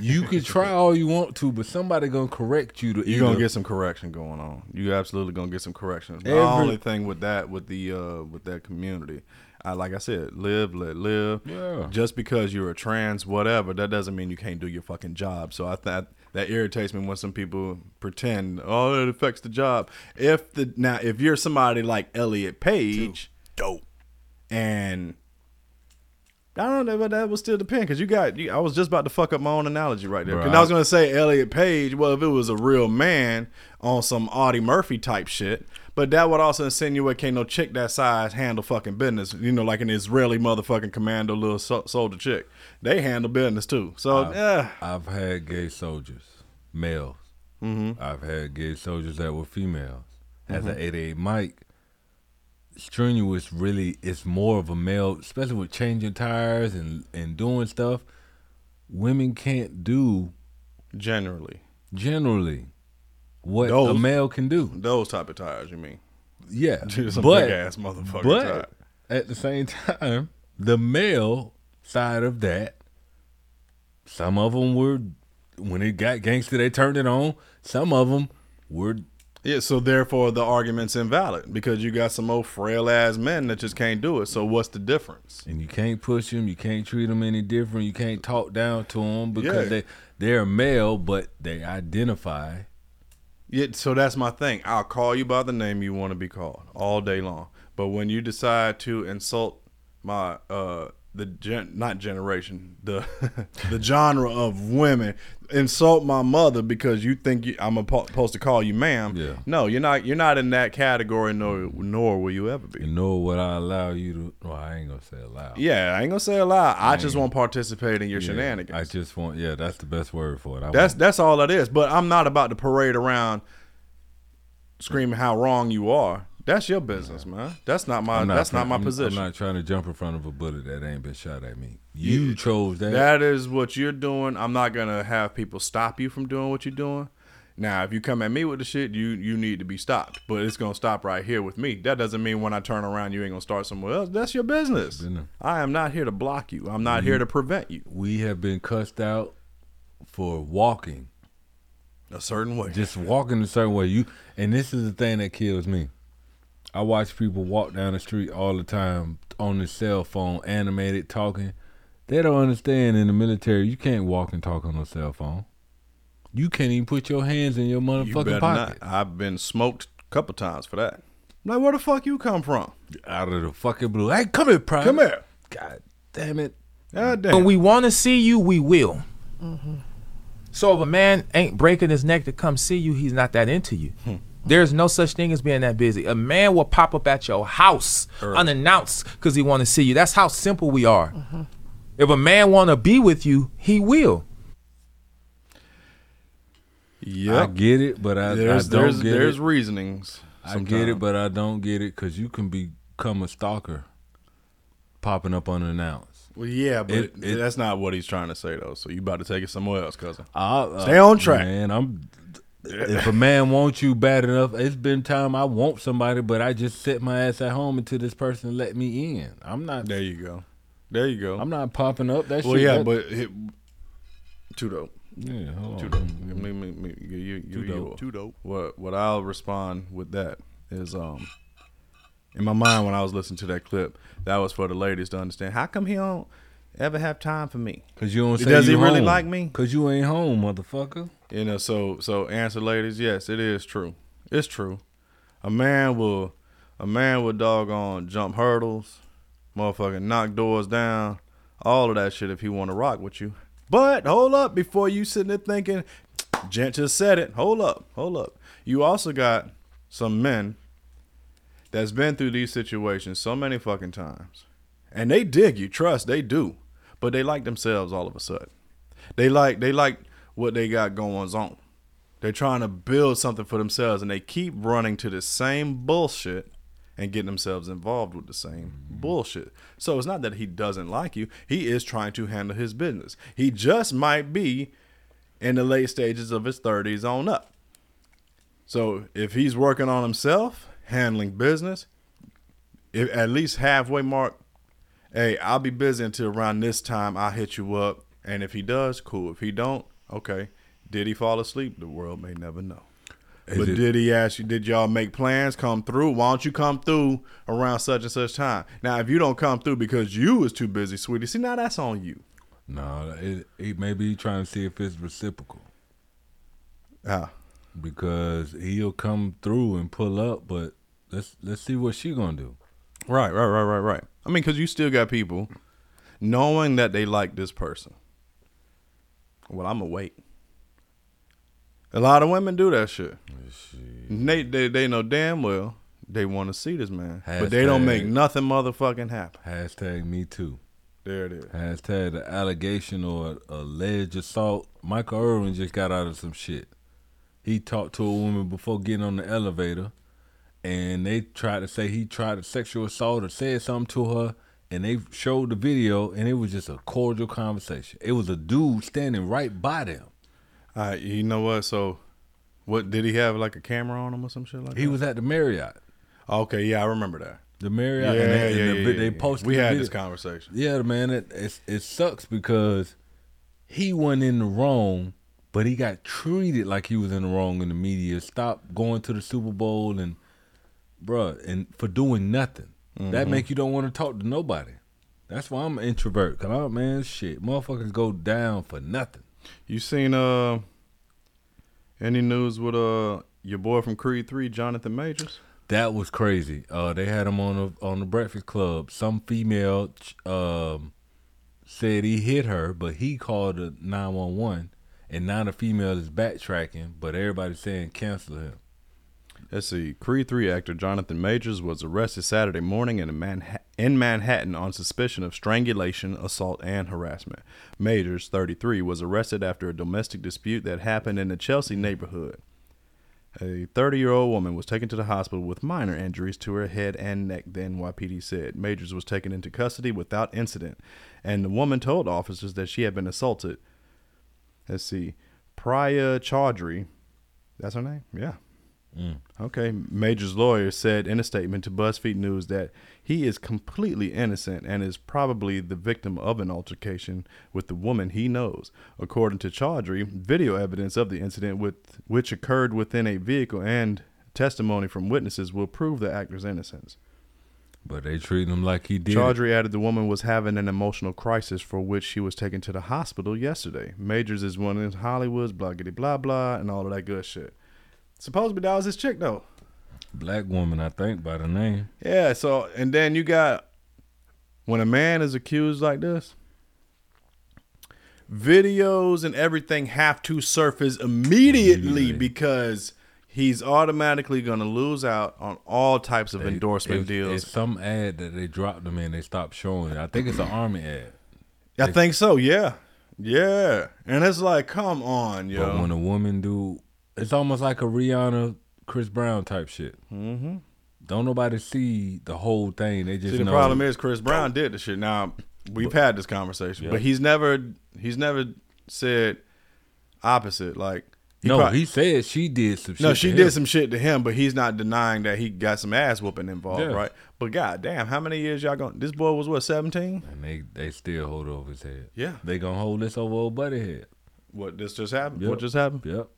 [0.00, 3.08] You can try all you want to, but somebody gonna correct you to.
[3.08, 4.62] You're gonna get some correction going on.
[4.72, 6.18] You absolutely gonna get some correction.
[6.22, 9.22] The Every- only thing with that, with the uh, with that community,
[9.64, 11.40] I like I said, live, let live.
[11.46, 11.86] Yeah.
[11.90, 15.54] Just because you're a trans, whatever, that doesn't mean you can't do your fucking job.
[15.54, 19.88] So I thought that irritates me when some people pretend, oh, it affects the job.
[20.16, 23.82] If the now, if you're somebody like Elliot Page, dope,
[24.50, 25.14] and
[26.56, 28.36] I don't know, but that would still depend because you got.
[28.36, 30.36] You, I was just about to fuck up my own analogy right there.
[30.36, 30.48] Right.
[30.48, 31.94] I was gonna say Elliot Page.
[31.96, 33.48] Well, if it was a real man
[33.80, 37.90] on some Audie Murphy type shit, but that would also insinuate can't no chick that
[37.90, 39.34] size handle fucking business.
[39.34, 42.48] You know, like an Israeli motherfucking commando little so- soldier chick.
[42.80, 43.94] They handle business too.
[43.96, 46.22] So I've, yeah, I've had gay soldiers,
[46.72, 47.16] males.
[47.60, 48.00] Mhm.
[48.00, 50.04] I've had gay soldiers that were females.
[50.48, 50.68] As Mhm.
[50.70, 51.62] an 88 Mike,
[52.76, 58.02] strenuous really it's more of a male, especially with changing tires and and doing stuff.
[58.88, 60.32] Women can't do
[60.96, 61.60] generally.
[61.92, 62.66] Generally,
[63.42, 64.70] what a male can do.
[64.74, 65.70] those type of tires.
[65.70, 65.98] You mean?
[66.50, 68.66] Yeah, Some but big-ass motherfucker But tire.
[69.08, 69.66] at the same
[70.00, 72.76] time, the male side of that,
[74.06, 75.00] some of them were
[75.58, 77.34] when it got gangster, they turned it on.
[77.62, 78.28] Some of them
[78.68, 78.96] were
[79.44, 83.58] Yeah, so therefore the argument's invalid because you got some old frail ass men that
[83.58, 84.26] just can't do it.
[84.26, 85.44] So what's the difference?
[85.46, 86.48] and you can't push them.
[86.48, 87.84] You can't treat them any different.
[87.86, 89.68] You can't talk down to them because Yeah.
[89.68, 89.84] they
[90.18, 92.60] they're male, but they identify.
[93.50, 94.62] Yeah, so that's my thing.
[94.64, 97.48] I'll call you by the name you want to be called all day long.
[97.76, 99.60] But when you decide to insult
[100.02, 103.06] my uh the gen not generation, the
[103.70, 105.14] the genre of women,
[105.50, 109.16] insult my mother because you think you, I'm supposed to call you ma'am.
[109.16, 109.34] Yeah.
[109.46, 112.82] No, you're not you're not in that category nor nor will you ever be.
[112.82, 114.34] And nor would I allow you to.
[114.42, 115.54] Well, I ain't gonna say allow.
[115.56, 116.74] Yeah, I ain't gonna say a lie.
[116.76, 118.76] I just won't participate in your Yeah, shenanigans.
[118.76, 119.38] I just want.
[119.38, 120.64] Yeah, that's the best word for it.
[120.64, 121.68] I That's want- that's all it is.
[121.68, 123.42] But I'm not about to parade around
[124.80, 126.26] screaming how wrong you are.
[126.44, 127.52] That's your business, man.
[127.64, 129.18] That's not my I'm that's not my position.
[129.18, 131.56] I'm not trying to jump in front of a bullet that ain't been shot at
[131.56, 131.78] me.
[131.94, 132.92] You chose that.
[132.92, 134.36] That is what you're doing.
[134.36, 137.08] I'm not gonna have people stop you from doing what you're doing.
[137.56, 140.20] Now, if you come at me with the shit, you you need to be stopped.
[140.26, 141.76] But it's gonna stop right here with me.
[141.76, 144.08] That doesn't mean when I turn around, you ain't gonna start somewhere else.
[144.10, 145.02] That's your business.
[145.40, 146.66] I am not here to block you.
[146.68, 147.82] I'm not here to prevent you.
[147.86, 149.34] We have been cussed out
[150.06, 151.08] for walking
[152.10, 152.70] a certain way.
[152.72, 153.86] Just walking a certain way.
[153.86, 154.04] You
[154.36, 155.88] and this is the thing that kills me.
[156.74, 161.08] I watch people walk down the street all the time on their cell phone, animated,
[161.08, 161.52] talking.
[162.08, 165.44] They don't understand in the military you can't walk and talk on a cell phone.
[166.34, 168.82] You can't even put your hands in your motherfucking better pocket.
[168.82, 168.92] not.
[168.92, 171.02] I've been smoked a couple times for that.
[171.44, 172.72] Like, where the fuck you come from?
[173.06, 174.08] Out of the fucking blue.
[174.08, 174.84] Hey, come here, Prime.
[174.84, 175.22] Come here.
[175.50, 175.80] God
[176.12, 176.54] damn it.
[176.92, 177.34] God damn.
[177.36, 179.04] When we want to see you, we will.
[180.50, 183.48] So if a man ain't breaking his neck to come see you, he's not that
[183.48, 183.92] into you.
[184.04, 184.16] Hmm.
[184.46, 186.04] There's no such thing as being that busy.
[186.06, 188.36] A man will pop up at your house Early.
[188.36, 189.94] unannounced because he want to see you.
[189.94, 191.12] That's how simple we are.
[191.12, 191.42] Mm-hmm.
[191.96, 194.24] If a man want to be with you, he will.
[197.00, 199.42] Yeah, I get it, but I, there's I don't there's get there's it.
[199.42, 200.20] reasonings.
[200.44, 203.84] I get it, but I don't get it because you can become a stalker
[205.00, 206.30] popping up unannounced.
[206.34, 208.74] Well, yeah, but It- it- that's not what he's trying to say though.
[208.74, 210.24] So you about to take it somewhere else, cousin.
[210.34, 211.40] I- uh, Stay on track.
[211.46, 212.00] Man, I'm.
[212.66, 216.52] If a man wants you bad enough, it's been time I want somebody, but I
[216.52, 219.32] just sit my ass at home until this person let me in.
[219.42, 219.86] I'm not.
[219.86, 220.44] There you go.
[220.90, 221.38] There you go.
[221.38, 222.28] I'm not popping up.
[222.28, 222.62] That well, shit.
[222.62, 223.30] yeah, that- but it,
[224.56, 224.90] too dope.
[225.16, 225.90] Yeah, hold too on.
[225.90, 226.36] dope.
[226.36, 227.98] Me, me, me, you, you, Too you, dope.
[227.98, 228.34] Too dope.
[228.42, 230.38] What what I'll respond with that
[230.70, 231.26] is um
[232.34, 235.08] in my mind when I was listening to that clip, that was for the ladies
[235.10, 235.54] to understand.
[235.54, 236.26] How come he don't
[236.78, 237.82] ever have time for me?
[237.96, 239.06] Cause you don't say Does you he really home.
[239.06, 239.50] like me?
[239.52, 241.08] Cause you ain't home, motherfucker.
[241.30, 243.94] You know, so so answer ladies, yes, it is true.
[244.30, 244.80] It's true.
[245.42, 246.34] A man will
[246.78, 248.98] a man will doggone jump hurdles,
[249.56, 251.20] motherfucking knock doors down,
[251.62, 253.34] all of that shit if he want to rock with you.
[253.70, 255.84] But hold up before you sitting there thinking,
[256.48, 257.32] Gent just said it.
[257.34, 258.36] Hold up, hold up.
[258.64, 259.50] You also got
[259.88, 260.56] some men
[261.70, 264.44] that's been through these situations so many fucking times.
[264.92, 266.56] And they dig you, trust, they do.
[267.04, 268.48] But they like themselves all of a sudden.
[269.16, 269.98] They like they like
[270.36, 271.58] what they got going on.
[272.20, 276.50] They're trying to build something for themselves and they keep running to the same bullshit
[276.96, 279.52] and getting themselves involved with the same bullshit.
[279.76, 281.28] So it's not that he doesn't like you.
[281.46, 283.18] He is trying to handle his business.
[283.34, 284.72] He just might be
[285.42, 287.52] in the late stages of his 30s on up.
[288.64, 291.86] So if he's working on himself, handling business,
[292.94, 294.38] if at least halfway mark,
[295.14, 297.16] hey, I'll be busy until around this time.
[297.16, 298.04] I'll hit you up.
[298.24, 299.30] And if he does, cool.
[299.32, 300.50] If he don't, okay.
[300.90, 301.78] Did he fall asleep?
[301.80, 302.82] The world may never know.
[303.46, 305.56] Is but it- did he ask you, did y'all make plans?
[305.56, 306.12] Come through.
[306.12, 308.64] Why don't you come through around such and such time?
[308.82, 311.78] Now, if you don't come through because you was too busy, sweetie, see, now that's
[311.78, 312.22] on you.
[312.66, 315.60] No, it, it maybe he trying to see if it's reciprocal.
[317.06, 317.30] Ah.
[317.78, 320.72] Because he'll come through and pull up, but
[321.10, 322.56] let's let's see what she gonna do.
[323.06, 324.04] Right, right, right, right, right.
[324.24, 325.48] I mean, because you still got people
[326.20, 327.94] knowing that they like this person.
[329.50, 330.18] Well, I'm going to wait.
[331.92, 333.16] A lot of women do that shit.
[334.08, 335.76] They, they, they know damn well
[336.08, 339.40] they want to see this man, but they don't make nothing motherfucking happen.
[339.46, 340.58] Hashtag me too.
[341.04, 341.44] There it is.
[341.46, 344.66] Hashtag the allegation or alleged assault.
[344.82, 346.68] Michael Irvin just got out of some shit.
[347.42, 349.92] He talked to a woman before getting on the elevator,
[350.64, 354.34] and they tried to say he tried to sexual assault or said something to her,
[354.70, 357.98] and they showed the video, and it was just a cordial conversation.
[358.02, 360.06] It was a dude standing right by them.
[360.74, 361.62] All right, you know what?
[361.62, 361.98] So,
[362.64, 364.80] what did he have like a camera on him or some shit like that?
[364.80, 365.76] He was at the Marriott.
[366.28, 367.40] Okay, yeah, I remember that.
[367.60, 368.16] The Marriott.
[368.16, 369.46] Yeah, and they, yeah, and the, yeah, vi- yeah, they posted.
[369.46, 369.80] We the had video.
[369.80, 370.52] this conversation.
[370.56, 372.96] Yeah, man, it it, it sucks because
[373.66, 375.12] he wasn't in the wrong,
[375.52, 378.20] but he got treated like he was in the wrong in the media.
[378.20, 380.16] Stop going to the Super Bowl and,
[381.04, 382.68] bruh, and for doing nothing.
[382.96, 383.30] That Mhm.
[383.30, 384.72] make you don't want to talk to nobody.
[385.28, 386.38] That's why I'm an introvert.
[386.38, 389.22] Cause I'm man, shit, motherfuckers go down for nothing.
[389.66, 390.60] You seen uh
[392.00, 395.40] any news with uh your boy from Creed Three, Jonathan Majors?
[395.68, 396.64] That was crazy.
[396.70, 398.90] Uh, they had him on the on the Breakfast Club.
[398.90, 399.92] Some female
[400.26, 400.92] um,
[401.66, 404.70] said he hit her, but he called the nine one one,
[405.08, 406.92] and now the female is backtracking.
[407.00, 408.58] But everybody's saying cancel him.
[409.54, 409.94] Let's see.
[410.00, 415.22] Creed 3 actor Jonathan Majors was arrested Saturday morning in, Manha- in Manhattan on suspicion
[415.22, 417.38] of strangulation, assault, and harassment.
[417.78, 422.38] Majors, 33, was arrested after a domestic dispute that happened in the Chelsea neighborhood.
[423.40, 426.66] A 30 year old woman was taken to the hospital with minor injuries to her
[426.66, 428.56] head and neck, the NYPD said.
[428.56, 430.78] Majors was taken into custody without incident,
[431.22, 433.58] and the woman told officers that she had been assaulted.
[434.68, 435.14] Let's see.
[435.54, 436.86] Priya Chaudhry,
[437.60, 438.02] that's her name?
[438.12, 438.32] Yeah.
[438.98, 439.16] Mm.
[439.40, 439.72] Okay.
[439.90, 442.70] Major's lawyer said in a statement to BuzzFeed News that
[443.02, 448.10] he is completely innocent and is probably the victim of an altercation with the woman
[448.10, 448.70] he knows.
[448.98, 454.02] According to Chaudhry, video evidence of the incident with which occurred within a vehicle and
[454.32, 456.96] testimony from witnesses will prove the actor's innocence.
[457.86, 459.14] But they treating him like he did.
[459.14, 462.72] Chaudhry added the woman was having an emotional crisis for which she was taken to
[462.72, 463.92] the hospital yesterday.
[463.98, 467.54] Majors is one of Hollywood's blah blah blah blah and all of that good shit.
[468.18, 469.42] Supposedly that was his chick though.
[470.12, 471.88] Black woman, I think, by the name.
[472.04, 473.66] Yeah, so and then you got
[474.64, 476.34] when a man is accused like this,
[478.32, 482.92] videos and everything have to surface immediately because
[483.26, 487.42] he's automatically going to lose out on all types of They- endorsement it's- deals.
[487.42, 489.12] It's some ad that they dropped them in.
[489.12, 489.98] They stopped showing it.
[489.98, 491.12] I think it's an army ad.
[491.78, 492.74] I think so, yeah.
[493.18, 493.88] Yeah.
[494.06, 495.64] And it's like, come on, yo.
[495.72, 496.78] But when a woman do,
[497.16, 498.54] it's almost like a Rihanna,
[498.86, 499.96] Chris Brown type shit.
[500.12, 500.60] Mhm.
[501.06, 503.06] Don't nobody see the whole thing.
[503.06, 503.50] They just See, the know.
[503.52, 504.98] problem is Chris Brown did the shit.
[504.98, 505.34] Now
[505.72, 506.90] we've had this conversation, Yeah.
[506.92, 507.58] but he's never
[507.98, 508.44] he's never
[508.88, 509.38] said
[510.22, 510.76] opposite.
[510.76, 511.04] Like
[511.42, 513.02] he no, prob- he said she did some shit.
[513.02, 513.36] no, to she him.
[513.36, 516.48] did some shit to him, but he's not denying that he got some ass whooping
[516.48, 516.86] involved, Yeah.
[516.88, 517.12] right?
[517.38, 518.98] But god damn, how many years y'all going?
[518.98, 520.22] This boy was what seventeen?
[520.32, 522.08] And they they still hold over his head.
[522.14, 522.36] Yeah.
[522.42, 524.06] They gonna hold this over old buddy head.
[524.52, 525.42] What this just happened?
[525.42, 525.50] Yep.
[525.50, 526.02] What just happened?
[526.06, 526.28] Yep.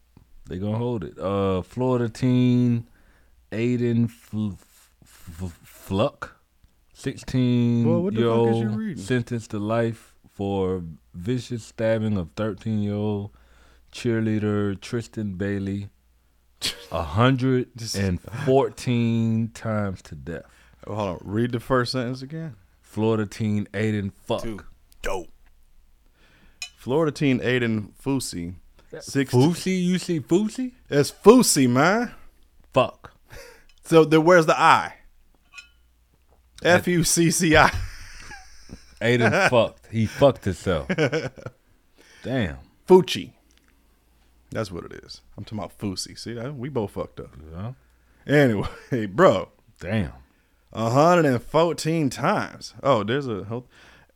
[0.49, 1.19] They gonna hold it.
[1.19, 2.87] Uh, Florida teen
[3.53, 6.37] Aiden Fl- F- F- Fluck,
[6.95, 9.03] sixteen Boy, what the year you old, reading?
[9.03, 10.83] sentenced to life for
[11.15, 13.31] vicious stabbing of thirteen year old
[13.93, 15.89] cheerleader Tristyn Bailey.
[16.93, 17.69] A hundred
[17.99, 20.43] and fourteen times to death.
[20.87, 22.55] Oh, hold on, read the first sentence again.
[22.81, 24.67] Florida teen Aiden Fuck.
[25.03, 25.29] Dope.
[26.77, 28.55] Florida teen Aiden Fusi.
[29.01, 29.84] Six Fusi?
[29.84, 30.72] You see Fusi?
[30.89, 32.12] It's Fusi, man.
[32.72, 33.12] Fuck.
[33.84, 34.95] So then where's the I?
[36.62, 37.70] F U C C I.
[39.01, 39.89] Aiden fucked.
[39.91, 40.89] He fucked himself.
[42.22, 42.59] Damn.
[42.89, 43.32] Fucci.
[44.51, 45.20] That's what it is.
[45.37, 46.18] I'm talking about Fusi.
[46.18, 46.57] See that?
[46.57, 47.30] We both fucked up.
[47.53, 47.72] Yeah.
[48.26, 48.68] Anyway,
[49.07, 49.51] bro.
[49.80, 50.12] Damn.
[50.70, 52.74] 114 times.
[52.82, 53.64] Oh, there's a health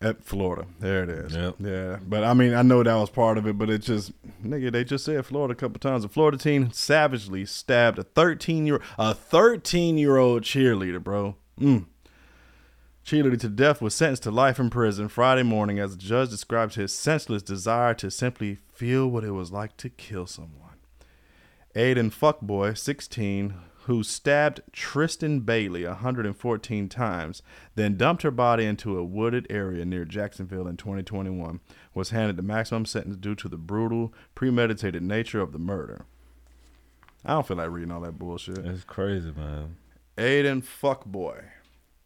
[0.02, 0.66] at Florida.
[0.78, 1.34] There it is.
[1.34, 1.56] Yep.
[1.60, 1.98] Yeah.
[2.02, 4.84] But I mean, I know that was part of it, but it just nigga, they
[4.84, 6.04] just said Florida a couple times.
[6.04, 11.36] A Florida teen savagely stabbed a 13 year a 13 year old cheerleader, bro.
[11.58, 11.86] Mm.
[13.04, 16.74] Cheerleader to death was sentenced to life in prison Friday morning as the judge described
[16.74, 20.56] his senseless desire to simply feel what it was like to kill someone.
[21.74, 23.54] Aiden Fuckboy, 16,
[23.84, 27.42] who stabbed Tristyn Bailey 114 times,
[27.74, 31.60] then dumped her body into a wooded area near Jacksonville in 2021,
[31.94, 36.04] was handed the maximum sentence due to the brutal, premeditated nature of the murder.
[37.24, 38.58] I don't feel like reading all that bullshit.
[38.58, 39.76] It's crazy, man.
[40.16, 41.42] Aiden Fuckboy.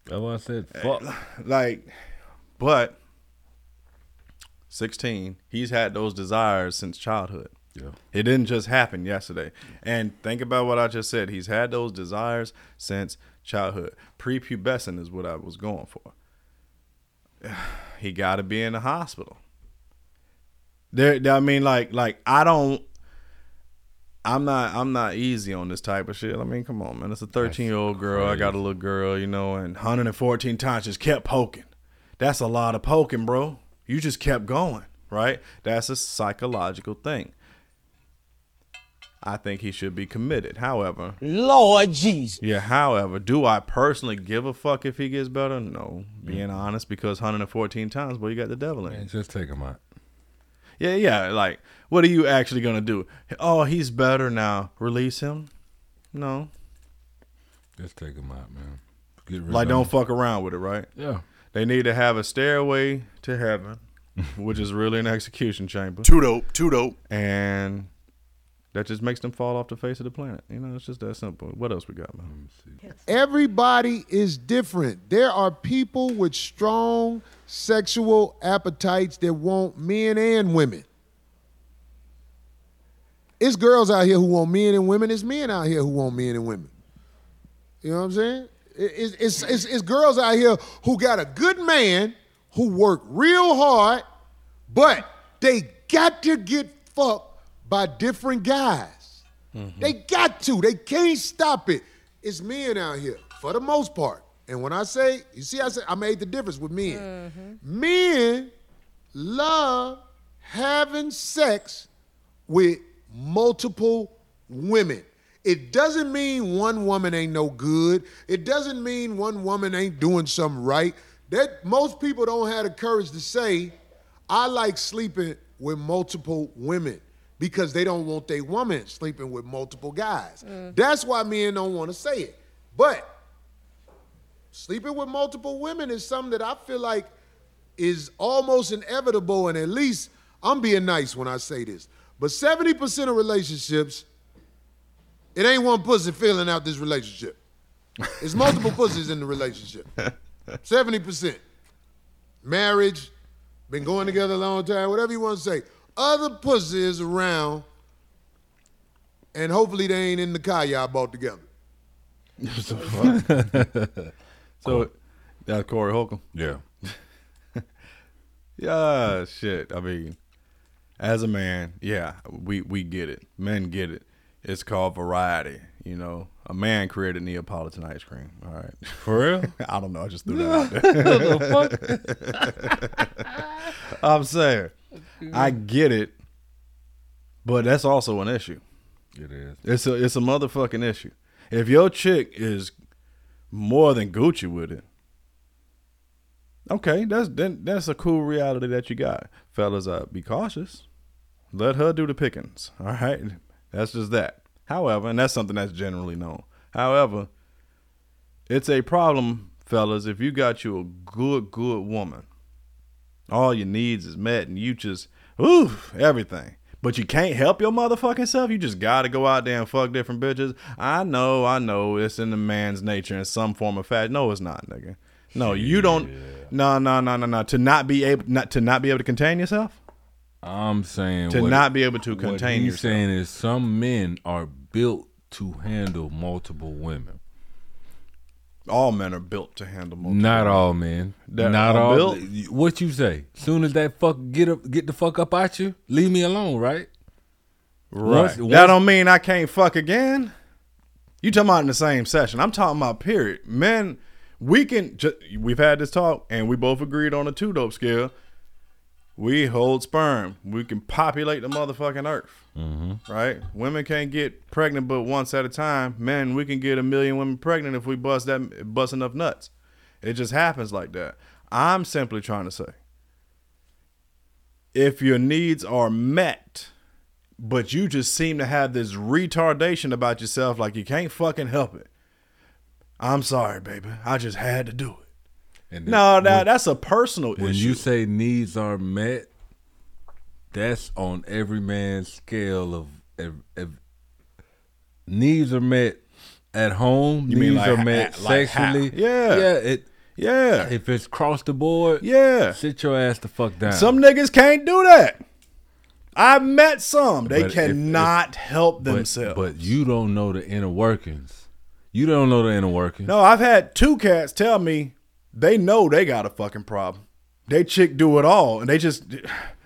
[0.07, 1.03] That's why I said eh, fuck.
[1.45, 1.89] Like,
[2.59, 3.01] but
[4.69, 7.49] 16, he's had those desires since childhood.
[7.75, 7.91] Yeah.
[8.13, 9.51] It didn't just happen yesterday.
[9.83, 11.29] And think about what I just said.
[11.29, 13.95] He's had those desires since childhood.
[14.19, 16.13] Prepubescent is what I was going for.
[18.01, 19.39] He got to be in the hospital.
[20.93, 22.83] There, I mean, like, like I don't.
[24.27, 24.75] I'm not.
[24.75, 26.37] I'm not easy on this type of shit.
[26.37, 27.13] I mean, come on, man.
[27.13, 28.27] It's a 13 year old girl.
[28.27, 31.65] I got a little girl, you know, and 114 times just kept poking.
[32.19, 33.59] That's a lot of poking, bro.
[33.87, 35.41] You just kept going, right?
[35.63, 37.33] That's a psychological thing.
[39.27, 40.59] I think he should be committed.
[40.59, 42.41] However, Lord Jesus.
[42.43, 45.59] yeah, however, do I personally give a fuck if he gets better?
[45.61, 46.05] No.
[46.23, 46.57] Being mm-hmm.
[46.57, 49.81] honest, because 114 times, boy, you got the devil in Man, just take him out.
[50.79, 51.29] Yeah, yeah.
[51.29, 53.07] Like, what are you actually gonna do?
[53.41, 54.73] Oh, he's better now.
[54.79, 55.49] Release him?
[56.13, 56.49] No.
[57.81, 58.81] Just take him out, man.
[59.27, 59.89] Get rid Like, of don't him.
[59.89, 60.85] fuck around with it, right?
[60.97, 61.21] Yeah.
[61.53, 63.79] They need to have a stairway to heaven,
[64.37, 66.03] which is really an execution chamber.
[66.03, 66.53] Too dope.
[66.53, 66.99] Too dope.
[67.11, 67.87] And
[68.75, 70.43] that just makes them fall off the face of the planet.
[70.51, 71.49] You know, it's just that simple.
[71.51, 72.49] What else we got, man?
[73.07, 75.09] Everybody is different.
[75.09, 80.85] There are people with strong sexual appetites that want men and women.
[83.39, 85.11] It's girls out here who want men and women.
[85.11, 86.69] It's men out here who want men and women.
[87.81, 88.49] You know what I'm saying?
[88.77, 92.13] It's, it's, it's, it's girls out here who got a good man
[92.55, 94.03] who work real hard,
[94.69, 95.09] but
[95.39, 97.34] they got to get fucked
[97.69, 99.23] by different guys.
[99.55, 99.81] Mm-hmm.
[99.81, 100.61] They got to.
[100.61, 101.83] They can't stop it.
[102.23, 104.23] It's men out here for the most part.
[104.49, 106.99] And when I say, you see, I said I made the difference with men.
[106.99, 107.81] Mm-hmm.
[107.81, 108.51] Men
[109.15, 109.99] love
[110.41, 111.89] having sex
[112.47, 112.79] with
[113.13, 114.13] multiple
[114.49, 115.03] women.
[115.45, 118.05] It doesn't mean one woman ain't no good.
[118.29, 120.95] It doesn't mean one woman ain't doing something right.
[121.31, 123.73] That most people don't have the courage to say,
[124.29, 127.01] I like sleeping with multiple women.
[127.39, 130.45] Because they don't want their woman sleeping with multiple guys.
[130.47, 130.77] Mm.
[130.77, 132.39] That's why men don't want to say it.
[132.77, 133.09] But
[134.51, 137.07] sleeping with multiple women is something that I feel like
[137.77, 140.11] is almost inevitable, and at least
[140.43, 141.89] I'm being nice when I say this.
[142.21, 144.05] But 70% of relationships,
[145.35, 147.37] it ain't one pussy filling out this relationship.
[148.23, 149.89] It's multiple pussies in the relationship.
[150.47, 151.37] 70%.
[152.45, 153.11] Marriage,
[153.71, 155.63] been going together a long time, whatever you want to say.
[155.97, 157.63] Other pussies around,
[159.35, 161.41] and hopefully they ain't in the car y'all bought together.
[164.61, 164.91] so
[165.47, 166.21] that's Corey Holcomb.
[166.33, 166.57] Yeah.
[168.59, 169.73] yeah, shit.
[169.73, 170.17] I mean,
[170.99, 173.23] as a man, yeah, we we get it.
[173.39, 174.03] Men get it.
[174.43, 175.61] It's called variety.
[175.85, 178.31] You know, a man created Neapolitan ice cream.
[178.45, 179.45] All right, for real?
[179.69, 180.03] I don't know.
[180.03, 181.69] I just threw that out
[183.21, 183.99] there.
[184.03, 184.71] I'm saying,
[185.33, 186.13] I get it,
[187.45, 188.61] but that's also an issue.
[189.17, 189.57] It is.
[189.65, 191.11] It's a it's a motherfucking issue.
[191.51, 192.73] If your chick is
[193.51, 194.85] more than Gucci with it,
[196.71, 199.87] okay, that's then that's a cool reality that you got, fellas.
[199.87, 200.89] Uh, be cautious.
[201.53, 202.73] Let her do the pickings.
[202.81, 203.21] All right,
[203.71, 204.43] that's just that.
[204.65, 206.43] However, and that's something that's generally known.
[206.73, 207.29] However,
[208.49, 212.27] it's a problem, fellas, if you got you a good good woman,
[213.31, 215.09] all your needs is met, and you just
[215.41, 216.57] ooh everything.
[216.83, 218.51] But you can't help your motherfucking self.
[218.51, 220.55] You just gotta go out there and fuck different bitches.
[220.79, 224.11] I know, I know, it's in the man's nature in some form of fact.
[224.13, 224.97] No, it's not, nigga.
[225.35, 226.11] No, you don't.
[226.51, 227.43] No, no, no, no, no.
[227.45, 229.81] To not be able, not to not be able to contain yourself.
[230.43, 232.41] I'm saying To not be able to contain yourself.
[232.43, 232.81] what he's yourself.
[232.83, 237.19] saying is some men are built to handle multiple women.
[238.69, 240.23] All men are built to handle multiple.
[240.23, 241.13] Not all men.
[241.29, 241.95] That Not all.
[241.95, 242.19] built?
[242.51, 243.27] What you say?
[243.35, 246.57] Soon as that fuck get up, get the fuck up out you, leave me alone,
[246.59, 246.89] right?
[247.91, 248.39] Right.
[248.39, 250.33] Once- that don't mean I can't fuck again.
[251.23, 252.41] You talking about in the same session?
[252.41, 253.41] I'm talking about period.
[253.47, 253.99] Men,
[254.41, 254.97] we can.
[254.97, 258.11] Ju- we've had this talk, and we both agreed on a two dope scale.
[259.17, 260.37] We hold sperm.
[260.45, 262.31] We can populate the motherfucking earth.
[262.57, 263.13] Mm-hmm.
[263.13, 263.41] Right?
[263.55, 265.95] Women can't get pregnant but once at a time.
[265.99, 269.51] Men, we can get a million women pregnant if we bust that bust enough nuts.
[270.03, 271.17] It just happens like that.
[271.51, 272.73] I'm simply trying to say,
[274.75, 276.71] if your needs are met,
[277.39, 281.75] but you just seem to have this retardation about yourself, like you can't fucking help
[281.75, 281.87] it.
[282.99, 283.91] I'm sorry, baby.
[284.05, 285.04] I just had to do it.
[285.75, 287.45] And No, that when- that's a personal When issue.
[287.47, 289.27] When you say needs are met,
[290.53, 292.87] that's on every man's scale of,
[293.19, 293.79] of, of-
[295.07, 295.97] needs are met
[296.53, 297.29] at home.
[297.29, 298.73] You mean needs like are met like how?
[298.73, 298.93] sexually.
[299.03, 299.37] Yeah.
[299.37, 300.69] yeah, it, yeah.
[300.71, 303.73] If it's cross the board, yeah, sit your ass the fuck down.
[303.73, 305.21] Some niggas can't do that.
[306.17, 307.27] I've met some.
[307.27, 309.35] They But if- cannot help but- themselves.
[309.35, 311.49] But you don't know the inner workings.
[311.91, 313.09] You don't know the inner workings.
[313.09, 314.95] No, I've had two cats tell me
[315.35, 317.07] they know they got a fucking problem.
[317.49, 319.05] They chick do it all, and they just,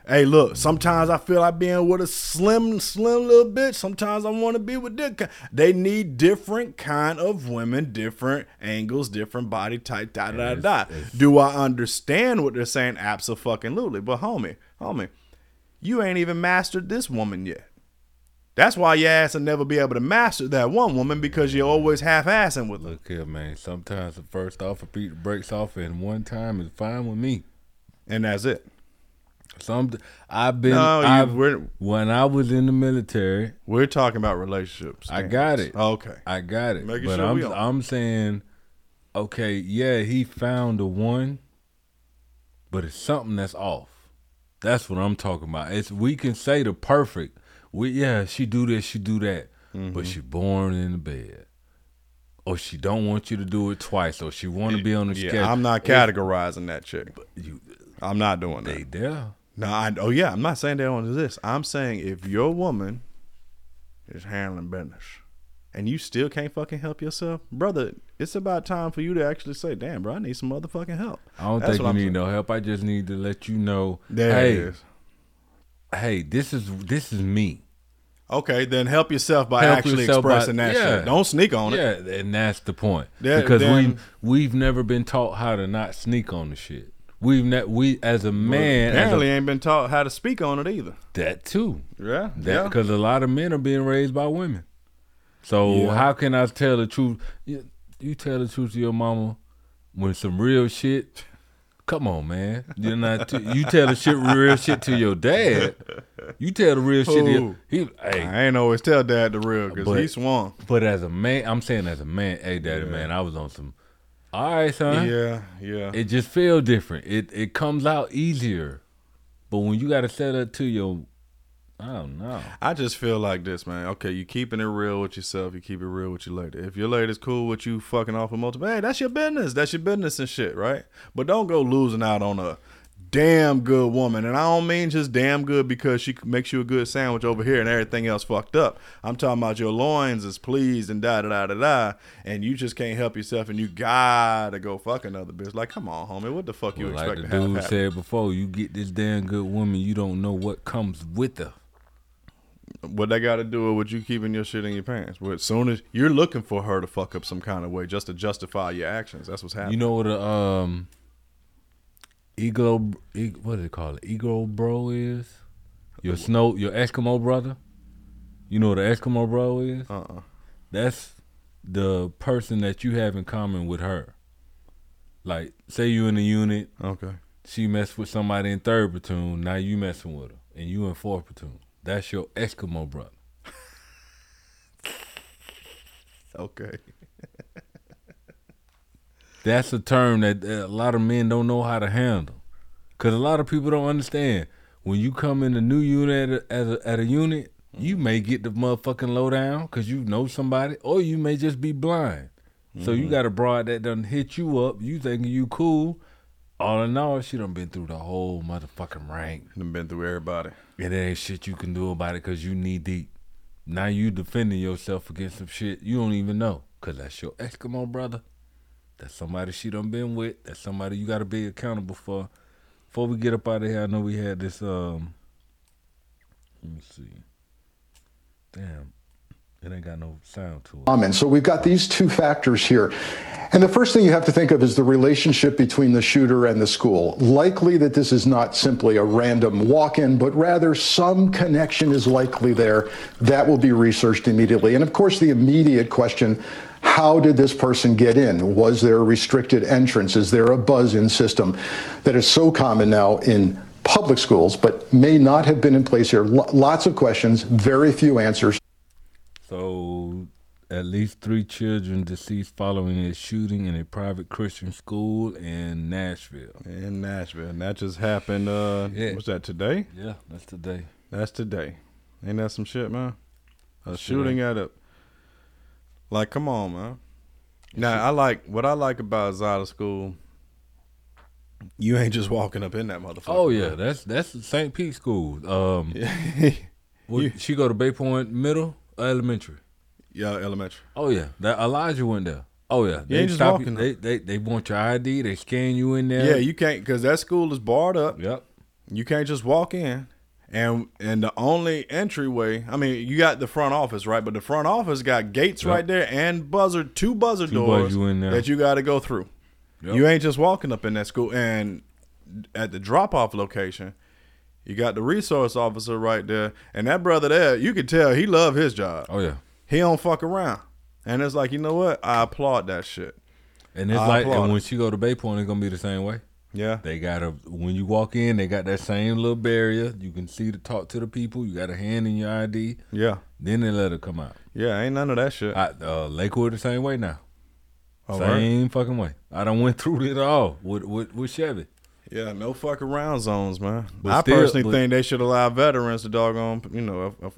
[0.09, 0.57] hey, look.
[0.57, 3.77] Sometimes I feel like being with a slim, slim little bitch.
[3.77, 5.13] Sometimes I want to be with this.
[5.15, 5.31] Kind.
[5.53, 10.13] They need different kind of women, different angles, different body type.
[10.13, 10.85] Da da da.
[10.85, 10.95] da.
[11.17, 12.97] Do I understand what they're saying?
[12.99, 14.01] Absolutely.
[14.01, 15.11] But homie, homie,
[15.81, 17.68] you ain't even mastered this woman yet.
[18.59, 21.69] That's why your ass will never be able to master that one woman because you're
[21.69, 22.89] always half-assing with her.
[22.91, 23.55] Look here, man.
[23.55, 27.45] Sometimes the first offer beat the brakes off, and one time is fine with me.
[28.09, 28.67] And that's it.
[29.61, 29.93] Some
[30.29, 30.73] I've been.
[30.73, 31.35] No, I've,
[31.79, 35.09] when I was in the military, We're talking about relationships.
[35.09, 35.77] I got it.
[35.77, 36.17] Okay.
[36.27, 36.85] I got it.
[36.85, 37.53] Making but sure I'm.
[37.53, 38.43] I'm saying,
[39.15, 41.39] okay, yeah, he found the one,
[42.73, 43.89] but it's something that's off.
[44.61, 45.71] That's what I'm talking about.
[45.71, 47.38] It's we can say the perfect.
[47.73, 49.93] We yeah, she do this, she do that, Mm-hmm.
[49.93, 51.45] but she born in the bed,
[52.47, 55.09] or she don't want you to do it twice, or she want to be on
[55.09, 55.47] the Yeah, schedule.
[55.49, 57.15] I'm not categorizing that chick.
[57.37, 57.61] You,
[58.01, 58.75] I'm not doing that.
[58.91, 59.33] They there.
[59.59, 61.39] No, I, oh yeah, I'm not saying they don't exist.
[61.45, 63.03] I'm saying if your woman
[64.09, 65.03] is handling business
[65.75, 69.55] and you still can't fucking help yourself, brother, it's about time for you to actually
[69.55, 72.01] say, "Damn, bro, I need some motherfucking help." I don't That's think you I'm need
[72.03, 72.13] saying.
[72.15, 72.51] no help.
[72.51, 73.99] I just need to let you know.
[74.09, 74.85] There hey, it is.
[75.95, 77.63] Hey, this is this is me.
[78.31, 80.97] Okay, then help yourself by Help actually yourself by- expressing that yeah.
[80.97, 81.05] shit.
[81.07, 81.77] Don't sneak on it.
[81.79, 83.09] Yeah, and that's the point.
[83.21, 86.93] Then- because then- we we've never been taught how to not sneak on the shit.
[87.21, 90.59] We've ne- we as a man a- apparently ain't been taught how to speak on
[90.59, 90.95] it either.
[91.15, 91.81] that too.
[91.99, 92.63] Yeah, That yeah.
[92.65, 94.65] because a lot of men are being raised by women.
[95.43, 95.95] So Yeah.
[95.95, 97.19] how can I tell the truth?
[97.47, 97.65] You,
[97.99, 99.37] you tell the truth to your mama
[99.95, 101.25] when some real shit.
[101.89, 102.65] Come on, man.
[102.77, 103.33] You're not.
[103.33, 105.75] You tell the shit real shit to your dad.
[106.39, 107.25] You tell the real shit.
[107.27, 107.57] Who?
[107.69, 110.53] He, he hey, I ain't always tell dad the real because he swung.
[110.67, 112.91] But as a man, I'm saying as a man, hey, daddy, Yeah.
[112.91, 113.73] man, I was on some.
[114.33, 115.09] All right, son.
[115.09, 115.91] Yeah, yeah.
[115.95, 117.07] It just feel different.
[117.07, 118.83] It it comes out easier,
[119.49, 121.01] but when you got to set up to your,
[121.81, 122.41] Oh, I don't know.
[122.61, 123.87] I just feel like this, man.
[123.87, 125.55] Okay, you keeping it real with yourself.
[125.55, 126.59] You keep it real with your lady.
[126.59, 129.53] If your lady's cool with you fucking off with multiple, hey, that's your business.
[129.53, 130.85] That's your business and shit, right?
[131.15, 132.59] But don't go losing out on a
[133.11, 134.25] damn good woman.
[134.25, 137.43] And I don't mean just damn good because she makes you a good sandwich over
[137.45, 138.79] here and everything else fucked up.
[139.03, 141.93] I'm talking about your loins is pleased and da da da da da,
[142.25, 145.55] and you just can't help yourself and you gotta go fuck another bitch.
[145.55, 147.95] Like, come on, homie, what the fuck you Well, like the to have dude said
[147.95, 151.55] before, you get this damn good woman, you don't know what comes with her.
[152.83, 155.21] What they got to do with what you keeping your shit in your pants?
[155.21, 157.87] Well, as soon as you're looking for her to fuck up some kind of way
[157.87, 159.73] just to justify your actions, that's what's happening.
[159.73, 160.89] You know what a um
[162.37, 163.99] ego e- what is it called?
[164.03, 165.39] Ego bro is?
[166.03, 167.57] Your snow your Eskimo brother?
[168.49, 169.91] You know what an Eskimo bro is?
[169.91, 170.21] Uh uh
[170.71, 171.15] That's
[171.65, 174.15] the person that you have in common with her.
[175.25, 177.17] Like, say you in the unit, Okay.
[177.45, 180.95] she messed with somebody in third platoon, now you messing with her, and you in
[180.95, 181.59] fourth platoon.
[181.89, 183.11] That's your Eskimo brother.
[186.39, 186.77] Okay.
[189.43, 192.37] That's a term that a lot of men don't know how to handle.
[192.99, 194.47] Cause a lot of people don't understand.
[194.83, 197.97] When you come in a new unit at a, at a, at a unit, you
[197.97, 202.29] may get the motherfucking lowdown because you know somebody, or you may just be blind.
[202.81, 203.11] So you Mhm.
[203.11, 204.77] got a broad that done hit you up.
[204.83, 205.99] You thinking you cool.
[206.61, 209.55] All in all, she done been through the whole motherfucking rank.
[209.57, 210.51] Done been through everybody.
[210.79, 213.11] And there ain't shit you can do about it because you knee deep.
[213.65, 216.63] Now you defending yourself against some shit you don't even know.
[216.81, 218.23] Cause that's your Eskimo brother.
[218.97, 220.43] That's somebody she done been with.
[220.43, 222.29] That's somebody you gotta be accountable for.
[222.89, 225.15] Before we get up out of here, I know we had this um
[226.63, 227.23] let me see.
[228.53, 228.93] Damn.
[229.61, 230.89] It ain't got no sound to it.
[230.89, 232.93] And so we've got these two factors here.
[233.53, 236.47] And the first thing you have to think of is the relationship between the shooter
[236.47, 237.17] and the school.
[237.19, 242.07] Likely that this is not simply a random walk in, but rather some connection is
[242.07, 242.89] likely there.
[243.21, 244.75] That will be researched immediately.
[244.75, 246.43] And of course, the immediate question
[246.81, 248.55] how did this person get in?
[248.55, 250.15] Was there a restricted entrance?
[250.15, 251.59] Is there a buzz in system
[252.05, 256.11] that is so common now in public schools, but may not have been in place
[256.11, 256.23] here?
[256.23, 258.58] Lo- Lots of questions, very few answers.
[259.49, 260.27] So
[260.71, 266.61] at least three children deceased following a shooting in a private Christian school in Nashville.
[266.67, 267.49] In Nashville.
[267.49, 269.15] And that just happened uh Yeah.
[269.15, 269.87] what's that today?
[269.97, 270.85] Yeah, that's today.
[271.11, 271.77] That's today.
[272.27, 273.15] Ain't that some shit, man?
[273.87, 274.71] A That shit shooting at a
[276.11, 276.99] like come on, man.
[277.75, 280.15] Now I like what I like about Zada School.
[281.79, 283.23] You ain't just walking up in that motherfucker.
[283.29, 283.77] Oh yeah, bro.
[283.77, 284.75] that's that's St.
[284.75, 285.51] Pete school.
[285.51, 286.51] Um, Yeah.
[287.07, 289.57] what- she go to Bay Point Middle Elementary.
[290.13, 290.81] Yeah, elementary.
[290.97, 292.45] Oh yeah, that Elijah went there.
[292.71, 295.23] Oh yeah, You ain't just stop walking They, they they want your ID.
[295.23, 296.31] They scan you in there.
[296.33, 298.21] Yeah, you can't because that school is barred up.
[298.21, 298.45] Yep.
[298.91, 300.07] You can't just walk in,
[300.51, 302.67] and and the only entryway.
[302.69, 304.25] I mean, you got the front office, right?
[304.25, 305.71] But the front office got gates Yep.
[305.71, 308.33] right there and buzzer, two buzzer Two doors you in there.
[308.33, 309.29] that you got to go through.
[309.83, 309.95] Yep.
[309.95, 311.33] You ain't just walking up in that school.
[311.35, 311.83] And
[312.55, 313.95] at the drop off location,
[314.65, 318.27] you got the resource officer right there, and that brother there, you could tell he
[318.27, 319.07] love his job.
[319.09, 319.37] Oh yeah.
[319.67, 320.61] He don't fuck around,
[321.05, 322.01] and it's like you know what?
[322.03, 323.17] I applaud that shit.
[323.75, 324.53] And it's I like, and it.
[324.53, 326.21] when she go to Bay Point, it's gonna be the same way.
[326.53, 326.79] Yeah.
[326.83, 329.95] They got a when you walk in, they got that same little barrier.
[329.99, 331.47] You can see to talk to the people.
[331.47, 332.77] You got a hand in your ID.
[332.91, 333.19] Yeah.
[333.39, 334.37] Then they let her come out.
[334.55, 335.57] Yeah, ain't none of that shit.
[335.57, 337.21] I, uh, Lakewood the same way now.
[338.09, 339.13] Oh, same fucking way.
[339.31, 341.67] I don't went through it all with with, with Chevy.
[342.11, 343.87] Yeah, no fuck around zones, man.
[344.03, 347.17] But I still- personally but- think they should allow veterans to doggone, you know, of-
[347.23, 347.35] of-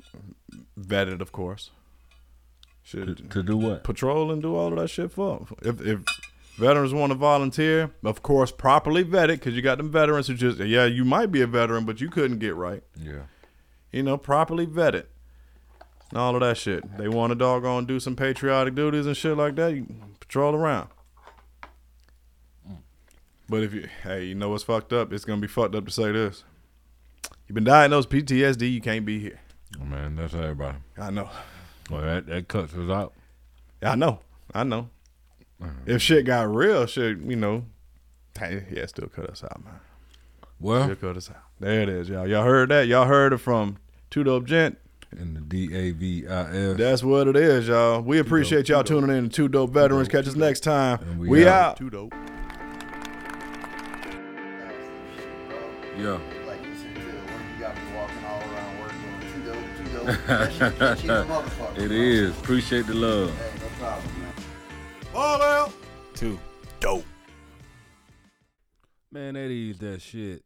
[0.80, 1.70] vetted, of course.
[2.82, 3.84] Should to do what?
[3.84, 5.46] Patrol and do all of that shit for.
[5.62, 6.00] If if
[6.56, 10.58] veterans want to volunteer, of course, properly vetted, because you got them veterans who just,
[10.58, 12.82] yeah, you might be a veteran, but you couldn't get right.
[12.96, 13.22] Yeah.
[13.92, 15.06] You know, properly vetted.
[16.10, 16.96] And all of that shit.
[16.98, 19.74] They want to doggone do some patriotic duties and shit like that.
[19.74, 19.86] You
[20.18, 20.88] patrol around.
[23.50, 25.12] But if you, hey, you know what's fucked up?
[25.12, 26.44] It's gonna be fucked up to say this.
[27.48, 28.72] You've been diagnosed PTSD.
[28.72, 29.40] You can't be here.
[29.80, 30.78] Oh, man, that's everybody.
[30.96, 31.28] I know.
[31.90, 33.12] Well, that that cuts us out.
[33.82, 34.20] I know.
[34.54, 34.88] I know.
[35.60, 35.70] Uh-huh.
[35.84, 37.64] If shit got real, shit, you know,
[38.38, 39.80] hey, yeah, still cut us out, man.
[40.60, 41.42] Well, still cut us out.
[41.58, 42.28] There it is, y'all.
[42.28, 42.86] Y'all heard that?
[42.86, 43.78] Y'all heard it from
[44.10, 44.78] Two Dope Gent.
[45.10, 46.76] And the D A V I F.
[46.76, 48.00] That's what it is, y'all.
[48.00, 50.06] We appreciate y'all tuning in to Two Dope Veterans.
[50.08, 51.18] Catch us next time.
[51.18, 51.70] we We, out.
[51.72, 51.76] out.
[51.78, 52.14] Two Dope.
[56.00, 56.18] Yeah.
[57.58, 60.26] got me walking all around work doing too dope, too dope.
[60.26, 61.78] That shit catchy as a motherfucker.
[61.78, 62.30] It is.
[62.38, 63.36] Appreciate the love.
[63.36, 64.32] Hey, no problem, man.
[65.12, 65.72] Ball out.
[66.14, 66.38] Two.
[66.80, 67.04] Dope.
[69.12, 70.42] Man, that is that shit.